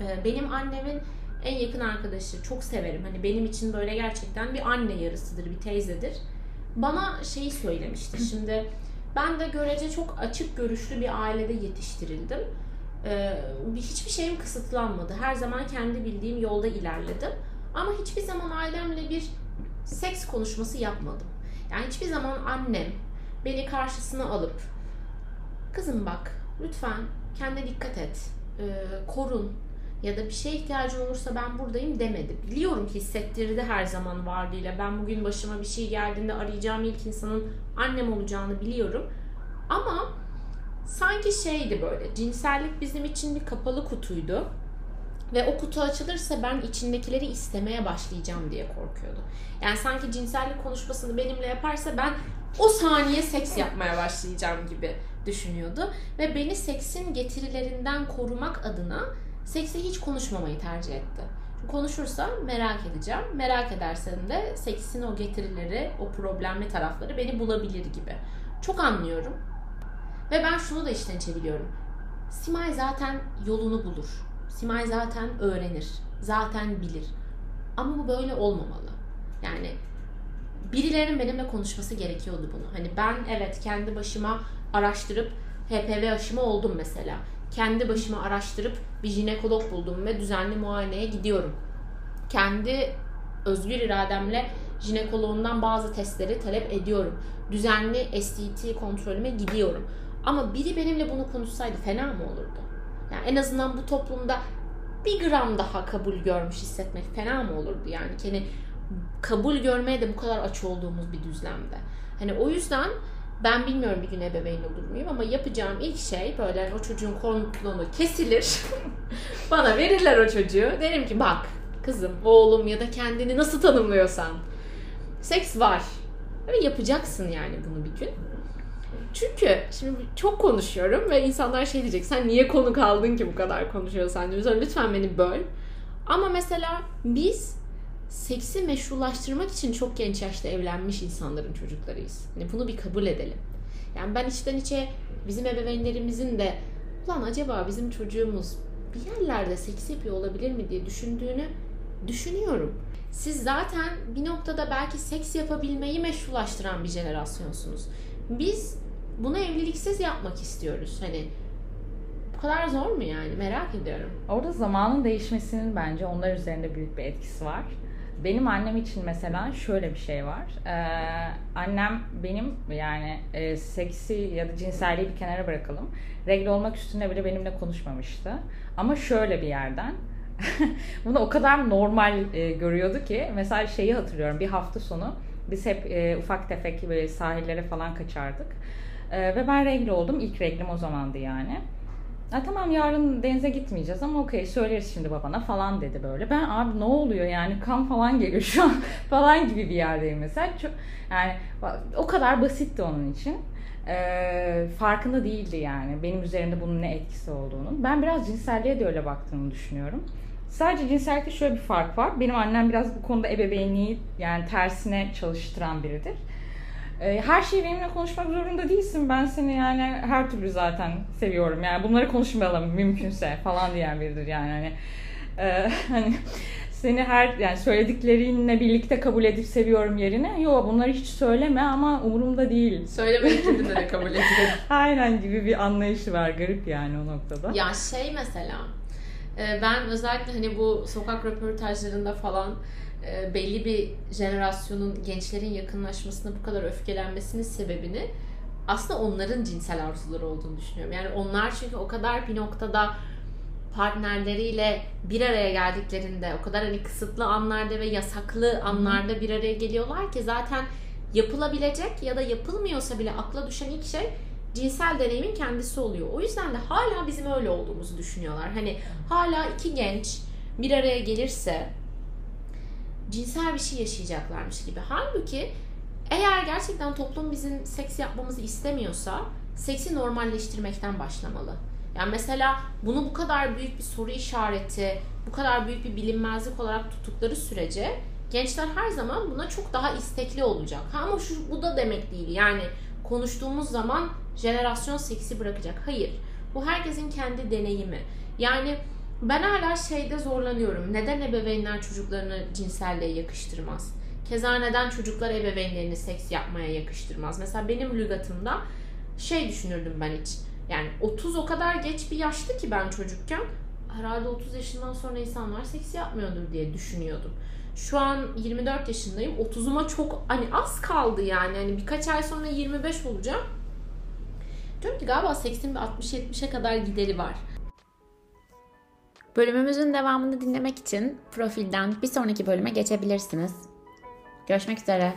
Ee, 0.00 0.24
benim 0.24 0.52
annemin 0.52 1.00
en 1.44 1.58
yakın 1.58 1.80
arkadaşı 1.80 2.42
çok 2.42 2.64
severim. 2.64 3.02
Hani 3.02 3.22
benim 3.22 3.44
için 3.44 3.72
böyle 3.72 3.94
gerçekten 3.94 4.54
bir 4.54 4.70
anne 4.70 4.92
yarısıdır, 4.92 5.44
bir 5.44 5.60
teyzedir. 5.60 6.12
Bana 6.76 7.24
şeyi 7.24 7.50
söylemişti. 7.50 8.24
Şimdi 8.24 8.70
ben 9.16 9.40
de 9.40 9.48
görece 9.48 9.90
çok 9.90 10.16
açık 10.18 10.56
görüşlü 10.56 11.00
bir 11.00 11.22
ailede 11.22 11.52
yetiştirildim. 11.52 12.38
Ee, 13.04 13.44
hiçbir 13.76 14.10
şeyim 14.10 14.38
kısıtlanmadı. 14.38 15.14
Her 15.20 15.34
zaman 15.34 15.66
kendi 15.66 16.04
bildiğim 16.04 16.38
yolda 16.38 16.66
ilerledim. 16.66 17.30
Ama 17.74 17.92
hiçbir 18.00 18.22
zaman 18.22 18.50
ailemle 18.50 19.10
bir 19.10 19.24
seks 19.84 20.26
konuşması 20.26 20.78
yapmadım. 20.78 21.26
Yani 21.70 21.86
hiçbir 21.86 22.06
zaman 22.06 22.38
annem 22.46 22.86
beni 23.44 23.66
karşısına 23.66 24.24
alıp 24.24 24.60
kızım 25.72 26.06
bak 26.06 26.32
lütfen 26.62 27.00
kendine 27.38 27.66
dikkat 27.66 27.98
et, 27.98 28.30
e, 28.58 28.64
korun 29.06 29.52
ya 30.02 30.16
da 30.16 30.24
bir 30.24 30.30
şeye 30.30 30.56
ihtiyacın 30.56 31.06
olursa 31.06 31.34
ben 31.34 31.58
buradayım 31.58 31.98
demedi. 31.98 32.36
Biliyorum 32.46 32.86
ki 32.86 32.94
hissettirdi 32.94 33.62
her 33.62 33.84
zaman 33.84 34.26
varlığıyla. 34.26 34.74
Ben 34.78 35.02
bugün 35.02 35.24
başıma 35.24 35.60
bir 35.60 35.66
şey 35.66 35.88
geldiğinde 35.88 36.34
arayacağım 36.34 36.84
ilk 36.84 37.06
insanın 37.06 37.44
annem 37.76 38.12
olacağını 38.12 38.60
biliyorum. 38.60 39.06
Ama 39.68 40.08
sanki 40.86 41.32
şeydi 41.42 41.82
böyle 41.82 42.14
cinsellik 42.14 42.80
bizim 42.80 43.04
için 43.04 43.34
bir 43.34 43.46
kapalı 43.46 43.84
kutuydu 43.84 44.48
ve 45.34 45.46
o 45.46 45.58
kutu 45.58 45.80
açılırsa 45.80 46.42
ben 46.42 46.60
içindekileri 46.60 47.26
istemeye 47.26 47.84
başlayacağım 47.84 48.50
diye 48.50 48.66
korkuyordu. 48.66 49.20
Yani 49.62 49.76
sanki 49.76 50.12
cinsellik 50.12 50.62
konuşmasını 50.62 51.16
benimle 51.16 51.46
yaparsa 51.46 51.96
ben 51.96 52.12
o 52.58 52.68
saniye 52.68 53.22
seks 53.22 53.58
yapmaya 53.58 53.96
başlayacağım 53.96 54.68
gibi 54.68 54.96
düşünüyordu. 55.26 55.90
Ve 56.18 56.34
beni 56.34 56.56
seksin 56.56 57.14
getirilerinden 57.14 58.08
korumak 58.08 58.66
adına 58.66 59.00
seksi 59.44 59.84
hiç 59.84 60.00
konuşmamayı 60.00 60.58
tercih 60.58 60.94
etti. 60.94 61.22
Konuşursa 61.70 62.30
merak 62.44 62.80
edeceğim. 62.86 63.22
Merak 63.34 63.72
edersen 63.72 64.28
de 64.28 64.56
seksin 64.56 65.02
o 65.02 65.16
getirileri, 65.16 65.90
o 66.00 66.12
problemli 66.12 66.68
tarafları 66.68 67.16
beni 67.16 67.38
bulabilir 67.38 67.84
gibi. 67.84 68.16
Çok 68.62 68.80
anlıyorum. 68.80 69.32
Ve 70.30 70.44
ben 70.44 70.58
şunu 70.58 70.86
da 70.86 70.90
işten 70.90 71.18
çeviriyorum. 71.18 71.68
Simay 72.30 72.74
zaten 72.74 73.20
yolunu 73.46 73.84
bulur 73.84 74.24
Simay 74.54 74.86
zaten 74.86 75.38
öğrenir. 75.40 75.86
Zaten 76.20 76.80
bilir. 76.80 77.04
Ama 77.76 77.98
bu 77.98 78.08
böyle 78.08 78.34
olmamalı. 78.34 78.90
Yani 79.42 79.70
birilerinin 80.72 81.18
benimle 81.18 81.48
konuşması 81.48 81.94
gerekiyordu 81.94 82.50
bunu. 82.52 82.64
Hani 82.76 82.90
ben 82.96 83.16
evet 83.36 83.60
kendi 83.60 83.96
başıma 83.96 84.40
araştırıp 84.72 85.32
HPV 85.68 86.12
aşımı 86.12 86.40
oldum 86.40 86.72
mesela. 86.76 87.16
Kendi 87.50 87.88
başıma 87.88 88.22
araştırıp 88.22 88.76
bir 89.02 89.08
jinekolog 89.08 89.72
buldum 89.72 90.06
ve 90.06 90.20
düzenli 90.20 90.56
muayeneye 90.56 91.06
gidiyorum. 91.06 91.56
Kendi 92.30 92.90
özgür 93.46 93.74
irademle 93.74 94.50
jinekoloğundan 94.80 95.62
bazı 95.62 95.92
testleri 95.92 96.40
talep 96.40 96.72
ediyorum. 96.72 97.18
Düzenli 97.50 98.22
STT 98.22 98.80
kontrolüme 98.80 99.30
gidiyorum. 99.30 99.88
Ama 100.26 100.54
biri 100.54 100.76
benimle 100.76 101.10
bunu 101.10 101.32
konuşsaydı 101.32 101.76
fena 101.84 102.06
mı 102.06 102.24
olurdu? 102.24 102.60
Yani 103.12 103.26
en 103.26 103.36
azından 103.36 103.76
bu 103.76 103.86
toplumda 103.86 104.38
bir 105.04 105.28
gram 105.28 105.58
daha 105.58 105.84
kabul 105.84 106.14
görmüş 106.14 106.56
hissetmek 106.56 107.14
fena 107.14 107.42
mı 107.42 107.58
olurdu 107.58 107.88
yani? 107.88 108.10
Yani 108.24 108.46
kabul 109.22 109.56
görmeye 109.56 110.00
de 110.00 110.12
bu 110.12 110.20
kadar 110.20 110.38
aç 110.38 110.64
olduğumuz 110.64 111.12
bir 111.12 111.22
düzlemde. 111.22 111.76
Hani 112.18 112.32
o 112.34 112.48
yüzden 112.48 112.88
ben 113.44 113.66
bilmiyorum 113.66 114.02
bir 114.02 114.10
gün 114.10 114.20
ebeveyn 114.20 114.62
olur 114.62 114.90
muyum 114.90 115.08
ama 115.08 115.24
yapacağım 115.24 115.78
ilk 115.80 115.98
şey 115.98 116.34
böyle 116.38 116.72
o 116.78 116.82
çocuğun 116.82 117.14
konklonu 117.22 117.84
kesilir. 117.98 118.60
Bana 119.50 119.76
verirler 119.76 120.18
o 120.18 120.28
çocuğu. 120.28 120.70
Derim 120.80 121.06
ki 121.06 121.20
bak 121.20 121.46
kızım, 121.82 122.12
oğlum 122.24 122.66
ya 122.66 122.80
da 122.80 122.90
kendini 122.90 123.36
nasıl 123.36 123.60
tanımlıyorsan. 123.60 124.32
Seks 125.20 125.58
var. 125.58 125.82
Ve 126.46 126.56
yapacaksın 126.56 127.28
yani 127.28 127.56
bunu 127.68 127.84
bir 127.84 128.00
gün. 128.00 128.10
Çünkü 129.14 129.58
şimdi 129.70 129.98
çok 130.16 130.38
konuşuyorum 130.40 131.10
ve 131.10 131.26
insanlar 131.26 131.66
şey 131.66 131.80
diyecek. 131.80 132.04
Sen 132.04 132.28
niye 132.28 132.48
konu 132.48 132.72
kaldın 132.72 133.16
ki 133.16 133.26
bu 133.26 133.34
kadar 133.34 133.72
konuşuyorsan 133.72 134.32
diyor. 134.32 134.56
Lütfen 134.60 134.94
beni 134.94 135.18
böl. 135.18 135.40
Ama 136.06 136.28
mesela 136.28 136.82
biz 137.04 137.56
seksi 138.08 138.62
meşrulaştırmak 138.62 139.50
için 139.50 139.72
çok 139.72 139.96
genç 139.96 140.22
yaşta 140.22 140.48
evlenmiş 140.48 141.02
insanların 141.02 141.52
çocuklarıyız. 141.52 142.26
Yani 142.40 142.52
bunu 142.52 142.68
bir 142.68 142.76
kabul 142.76 143.06
edelim. 143.06 143.38
Yani 143.96 144.14
ben 144.14 144.28
içten 144.28 144.56
içe 144.56 144.88
bizim 145.26 145.46
ebeveynlerimizin 145.46 146.38
de 146.38 146.54
ulan 147.06 147.22
acaba 147.22 147.64
bizim 147.68 147.90
çocuğumuz 147.90 148.56
bir 148.94 149.10
yerlerde 149.10 149.56
seks 149.56 149.90
yapıyor 149.90 150.16
olabilir 150.16 150.50
mi 150.50 150.68
diye 150.70 150.86
düşündüğünü 150.86 151.44
düşünüyorum. 152.06 152.74
Siz 153.12 153.42
zaten 153.42 153.88
bir 154.16 154.24
noktada 154.24 154.68
belki 154.70 154.98
seks 154.98 155.34
yapabilmeyi 155.34 156.00
meşrulaştıran 156.00 156.84
bir 156.84 156.88
jenerasyonsunuz. 156.88 157.88
Biz 158.30 158.83
bunu 159.18 159.38
evliliksiz 159.38 160.00
yapmak 160.00 160.34
istiyoruz. 160.34 161.02
Hani 161.02 161.24
bu 162.36 162.40
kadar 162.40 162.68
zor 162.68 162.96
mu 162.96 163.02
yani? 163.02 163.36
Merak 163.38 163.74
ediyorum. 163.74 164.10
Orada 164.28 164.52
zamanın 164.52 165.04
değişmesinin 165.04 165.76
bence 165.76 166.06
onlar 166.06 166.34
üzerinde 166.34 166.74
büyük 166.74 166.98
bir 166.98 167.04
etkisi 167.04 167.44
var. 167.44 167.64
Benim 168.24 168.48
annem 168.48 168.76
için 168.76 169.04
mesela 169.04 169.52
şöyle 169.52 169.90
bir 169.90 169.98
şey 169.98 170.24
var. 170.24 170.44
Ee, 170.66 171.30
annem 171.54 172.00
benim 172.22 172.54
yani 172.70 173.20
e, 173.34 173.56
seksi 173.56 174.14
ya 174.14 174.48
da 174.48 174.56
cinselliği 174.56 175.08
bir 175.08 175.16
kenara 175.16 175.46
bırakalım. 175.46 175.90
Regl 176.26 176.46
olmak 176.46 176.76
üstünde 176.76 177.10
bile 177.10 177.24
benimle 177.24 177.58
konuşmamıştı. 177.58 178.32
Ama 178.76 178.96
şöyle 178.96 179.42
bir 179.42 179.46
yerden. 179.46 179.94
Bunu 181.04 181.18
o 181.18 181.28
kadar 181.28 181.70
normal 181.70 182.34
e, 182.34 182.52
görüyordu 182.52 183.04
ki 183.04 183.30
mesela 183.34 183.66
şeyi 183.66 183.94
hatırlıyorum 183.94 184.40
bir 184.40 184.48
hafta 184.48 184.80
sonu 184.80 185.14
biz 185.50 185.66
hep 185.66 185.90
e, 185.90 186.16
ufak 186.16 186.48
tefek 186.48 186.88
böyle 186.88 187.08
sahillere 187.08 187.62
falan 187.62 187.94
kaçardık. 187.94 188.46
Ee, 189.14 189.36
ve 189.36 189.48
ben 189.48 189.64
regl 189.64 189.88
oldum. 189.88 190.20
İlk 190.20 190.40
reglim 190.40 190.70
o 190.70 190.76
zamandı 190.76 191.18
yani. 191.18 191.60
Ha, 192.30 192.42
tamam 192.44 192.70
yarın 192.70 193.22
denize 193.22 193.50
gitmeyeceğiz 193.50 194.02
ama 194.02 194.20
okey 194.20 194.46
söyleriz 194.46 194.94
şimdi 194.94 195.10
babana 195.10 195.40
falan 195.40 195.80
dedi 195.80 196.02
böyle. 196.02 196.30
Ben 196.30 196.44
abi 196.48 196.80
ne 196.80 196.84
oluyor 196.84 197.26
yani 197.26 197.60
kan 197.60 197.88
falan 197.88 198.20
geliyor 198.20 198.42
şu 198.42 198.62
an 198.62 198.74
falan 199.10 199.48
gibi 199.48 199.70
bir 199.70 199.74
yerdeyim 199.74 200.18
mesela. 200.18 200.58
Çok, 200.62 200.70
yani 201.10 201.32
o 201.96 202.06
kadar 202.06 202.42
basitti 202.42 202.82
onun 202.82 203.12
için. 203.12 203.36
Ee, 203.88 204.66
farkında 204.78 205.24
değildi 205.24 205.56
yani 205.56 206.02
benim 206.02 206.22
üzerimde 206.22 206.60
bunun 206.60 206.82
ne 206.82 206.94
etkisi 206.94 207.30
olduğunu. 207.30 207.70
Ben 207.78 208.02
biraz 208.02 208.26
cinselliğe 208.26 208.80
de 208.80 208.86
öyle 208.86 209.04
baktığımı 209.04 209.50
düşünüyorum. 209.50 210.04
Sadece 210.48 210.88
cinsellikte 210.88 211.30
şöyle 211.30 211.54
bir 211.54 211.60
fark 211.60 211.98
var. 211.98 212.20
Benim 212.20 212.34
annem 212.34 212.68
biraz 212.68 212.96
bu 212.96 213.02
konuda 213.02 213.28
ebeveynliği 213.28 213.98
yani 214.18 214.46
tersine 214.46 215.10
çalıştıran 215.20 215.82
biridir. 215.82 216.14
E, 217.00 217.20
her 217.20 217.42
şeyi 217.42 217.64
benimle 217.64 217.88
konuşmak 217.94 218.26
zorunda 218.26 218.68
değilsin. 218.68 219.08
Ben 219.08 219.26
seni 219.26 219.56
yani 219.56 219.82
her 219.82 220.30
türlü 220.30 220.50
zaten 220.50 220.92
seviyorum. 221.20 221.62
Yani 221.62 221.82
bunları 221.82 222.08
konuşmayalım 222.08 222.70
mümkünse 222.70 223.36
falan 223.44 223.74
diyen 223.74 224.00
biridir 224.00 224.26
yani. 224.26 224.50
Hani, 224.50 224.72
e, 225.48 225.70
hani 225.88 226.14
seni 226.70 227.02
her 227.02 227.38
yani 227.38 227.56
söylediklerinle 227.56 228.60
birlikte 228.60 229.00
kabul 229.00 229.24
edip 229.24 229.46
seviyorum 229.46 229.98
yerine 229.98 230.40
yo 230.40 230.66
bunları 230.66 230.92
hiç 230.92 231.06
söyleme 231.06 231.60
ama 231.62 232.02
umurumda 232.02 232.50
değil. 232.50 232.86
Söylemediklerini 232.86 233.68
de 233.68 233.86
kabul 233.86 234.06
ediyorum. 234.06 234.28
Aynen 234.70 235.22
gibi 235.22 235.44
bir 235.44 235.64
anlayışı 235.64 236.12
var 236.12 236.30
garip 236.30 236.68
yani 236.68 236.98
o 236.98 237.06
noktada. 237.06 237.52
Ya 237.54 237.74
şey 237.90 238.12
mesela 238.12 238.56
e, 239.38 239.62
ben 239.62 239.82
özellikle 239.82 240.32
hani 240.32 240.58
bu 240.58 240.84
sokak 240.88 241.24
röportajlarında 241.24 242.14
falan 242.14 242.54
e, 243.06 243.34
belli 243.34 243.64
bir 243.64 243.90
jenerasyonun 244.14 245.02
gençlerin 245.06 245.52
yakınlaşmasına 245.52 246.32
bu 246.40 246.44
kadar 246.44 246.62
öfkelenmesinin 246.62 247.42
sebebini 247.42 248.10
aslında 248.68 249.00
onların 249.00 249.44
cinsel 249.44 249.86
arzuları 249.86 250.26
olduğunu 250.26 250.56
düşünüyorum. 250.56 250.92
Yani 250.92 251.08
onlar 251.08 251.54
çünkü 251.60 251.76
o 251.76 251.88
kadar 251.88 252.28
bir 252.28 252.36
noktada 252.36 252.94
partnerleriyle 253.74 254.82
bir 255.04 255.20
araya 255.20 255.52
geldiklerinde 255.52 256.32
o 256.40 256.42
kadar 256.42 256.64
hani 256.64 256.82
kısıtlı 256.82 257.24
anlarda 257.24 257.80
ve 257.80 257.86
yasaklı 257.86 258.62
anlarda 258.62 259.20
bir 259.20 259.30
araya 259.30 259.52
geliyorlar 259.52 260.12
ki 260.12 260.22
zaten 260.22 260.64
yapılabilecek 261.14 262.02
ya 262.02 262.16
da 262.16 262.22
yapılmıyorsa 262.22 262.98
bile 262.98 263.12
akla 263.12 263.46
düşen 263.46 263.70
ilk 263.70 263.84
şey 263.84 264.10
cinsel 264.54 264.98
deneyimin 264.98 265.34
kendisi 265.34 265.80
oluyor. 265.80 266.08
O 266.12 266.20
yüzden 266.20 266.52
de 266.52 266.56
hala 266.56 267.06
bizim 267.06 267.32
öyle 267.32 267.50
olduğumuzu 267.50 267.98
düşünüyorlar. 267.98 268.52
Hani 268.52 268.78
hala 269.08 269.46
iki 269.46 269.74
genç 269.74 270.18
bir 270.58 270.70
araya 270.70 270.98
gelirse 270.98 271.68
cinsel 273.14 273.54
bir 273.54 273.58
şey 273.58 273.80
yaşayacaklarmış 273.80 274.64
gibi. 274.64 274.80
Halbuki 274.88 275.52
eğer 276.10 276.42
gerçekten 276.42 276.94
toplum 276.94 277.32
bizim 277.32 277.66
seks 277.66 277.98
yapmamızı 277.98 278.40
istemiyorsa 278.40 279.20
seksi 279.56 279.94
normalleştirmekten 279.94 280.98
başlamalı. 280.98 281.56
Yani 281.96 282.10
mesela 282.10 282.60
bunu 282.82 283.04
bu 283.04 283.12
kadar 283.12 283.56
büyük 283.58 283.78
bir 283.78 283.82
soru 283.82 284.10
işareti, 284.10 285.02
bu 285.26 285.32
kadar 285.32 285.66
büyük 285.66 285.84
bir 285.84 285.96
bilinmezlik 285.96 286.60
olarak 286.60 286.90
tuttukları 286.90 287.36
sürece 287.36 288.00
gençler 288.30 288.66
her 288.74 288.90
zaman 288.90 289.30
buna 289.30 289.48
çok 289.48 289.72
daha 289.72 289.90
istekli 289.94 290.44
olacak. 290.44 290.80
Ha 290.92 290.98
ama 290.98 291.18
şu 291.18 291.50
bu 291.50 291.62
da 291.62 291.76
demek 291.76 292.12
değil. 292.12 292.28
Yani 292.28 292.62
konuştuğumuz 293.04 293.68
zaman 293.68 294.08
jenerasyon 294.36 294.96
seksi 294.96 295.40
bırakacak. 295.40 295.82
Hayır. 295.86 296.10
Bu 296.54 296.66
herkesin 296.66 297.10
kendi 297.10 297.50
deneyimi. 297.50 298.02
Yani 298.38 298.78
ben 299.22 299.42
hala 299.42 299.76
şeyde 299.76 300.18
zorlanıyorum. 300.18 300.92
Neden 300.92 301.20
ebeveynler 301.20 301.82
çocuklarını 301.82 302.44
cinselliğe 302.54 303.12
yakıştırmaz? 303.12 303.94
Keza 304.28 304.58
neden 304.58 304.90
çocuklar 304.90 305.30
ebeveynlerini 305.30 305.96
seks 305.96 306.32
yapmaya 306.32 306.72
yakıştırmaz? 306.72 307.38
Mesela 307.38 307.68
benim 307.68 307.98
lügatımda 307.98 308.60
şey 309.18 309.48
düşünürdüm 309.48 309.94
ben 310.00 310.10
hiç. 310.10 310.28
Yani 310.70 310.88
30 311.00 311.36
o 311.36 311.46
kadar 311.46 311.74
geç 311.74 312.10
bir 312.10 312.16
yaştı 312.16 312.56
ki 312.56 312.70
ben 312.70 312.90
çocukken. 312.90 313.40
Herhalde 313.96 314.28
30 314.28 314.54
yaşından 314.54 314.92
sonra 314.92 315.18
insanlar 315.18 315.64
seks 315.64 315.94
yapmıyordur 315.94 316.52
diye 316.52 316.74
düşünüyordum. 316.74 317.34
Şu 317.76 317.98
an 317.98 318.26
24 318.36 318.88
yaşındayım. 318.88 319.32
30'uma 319.38 319.88
çok 319.88 320.24
hani 320.28 320.44
az 320.52 320.80
kaldı 320.80 321.22
yani. 321.22 321.56
Hani 321.56 321.76
birkaç 321.76 322.08
ay 322.08 322.22
sonra 322.22 322.46
25 322.46 323.06
olacağım. 323.06 323.46
Diyorum 324.82 325.00
ki 325.00 325.06
galiba 325.06 325.34
seksin 325.34 325.74
bir 325.74 325.80
60-70'e 325.80 326.50
kadar 326.50 326.76
gideri 326.76 327.18
var. 327.18 327.34
Bölümümüzün 329.36 329.94
devamını 329.94 330.40
dinlemek 330.40 330.78
için 330.78 331.18
profilden 331.32 331.94
bir 332.02 332.06
sonraki 332.06 332.46
bölüme 332.46 332.70
geçebilirsiniz. 332.70 333.54
Görüşmek 334.46 334.78
üzere. 334.78 335.12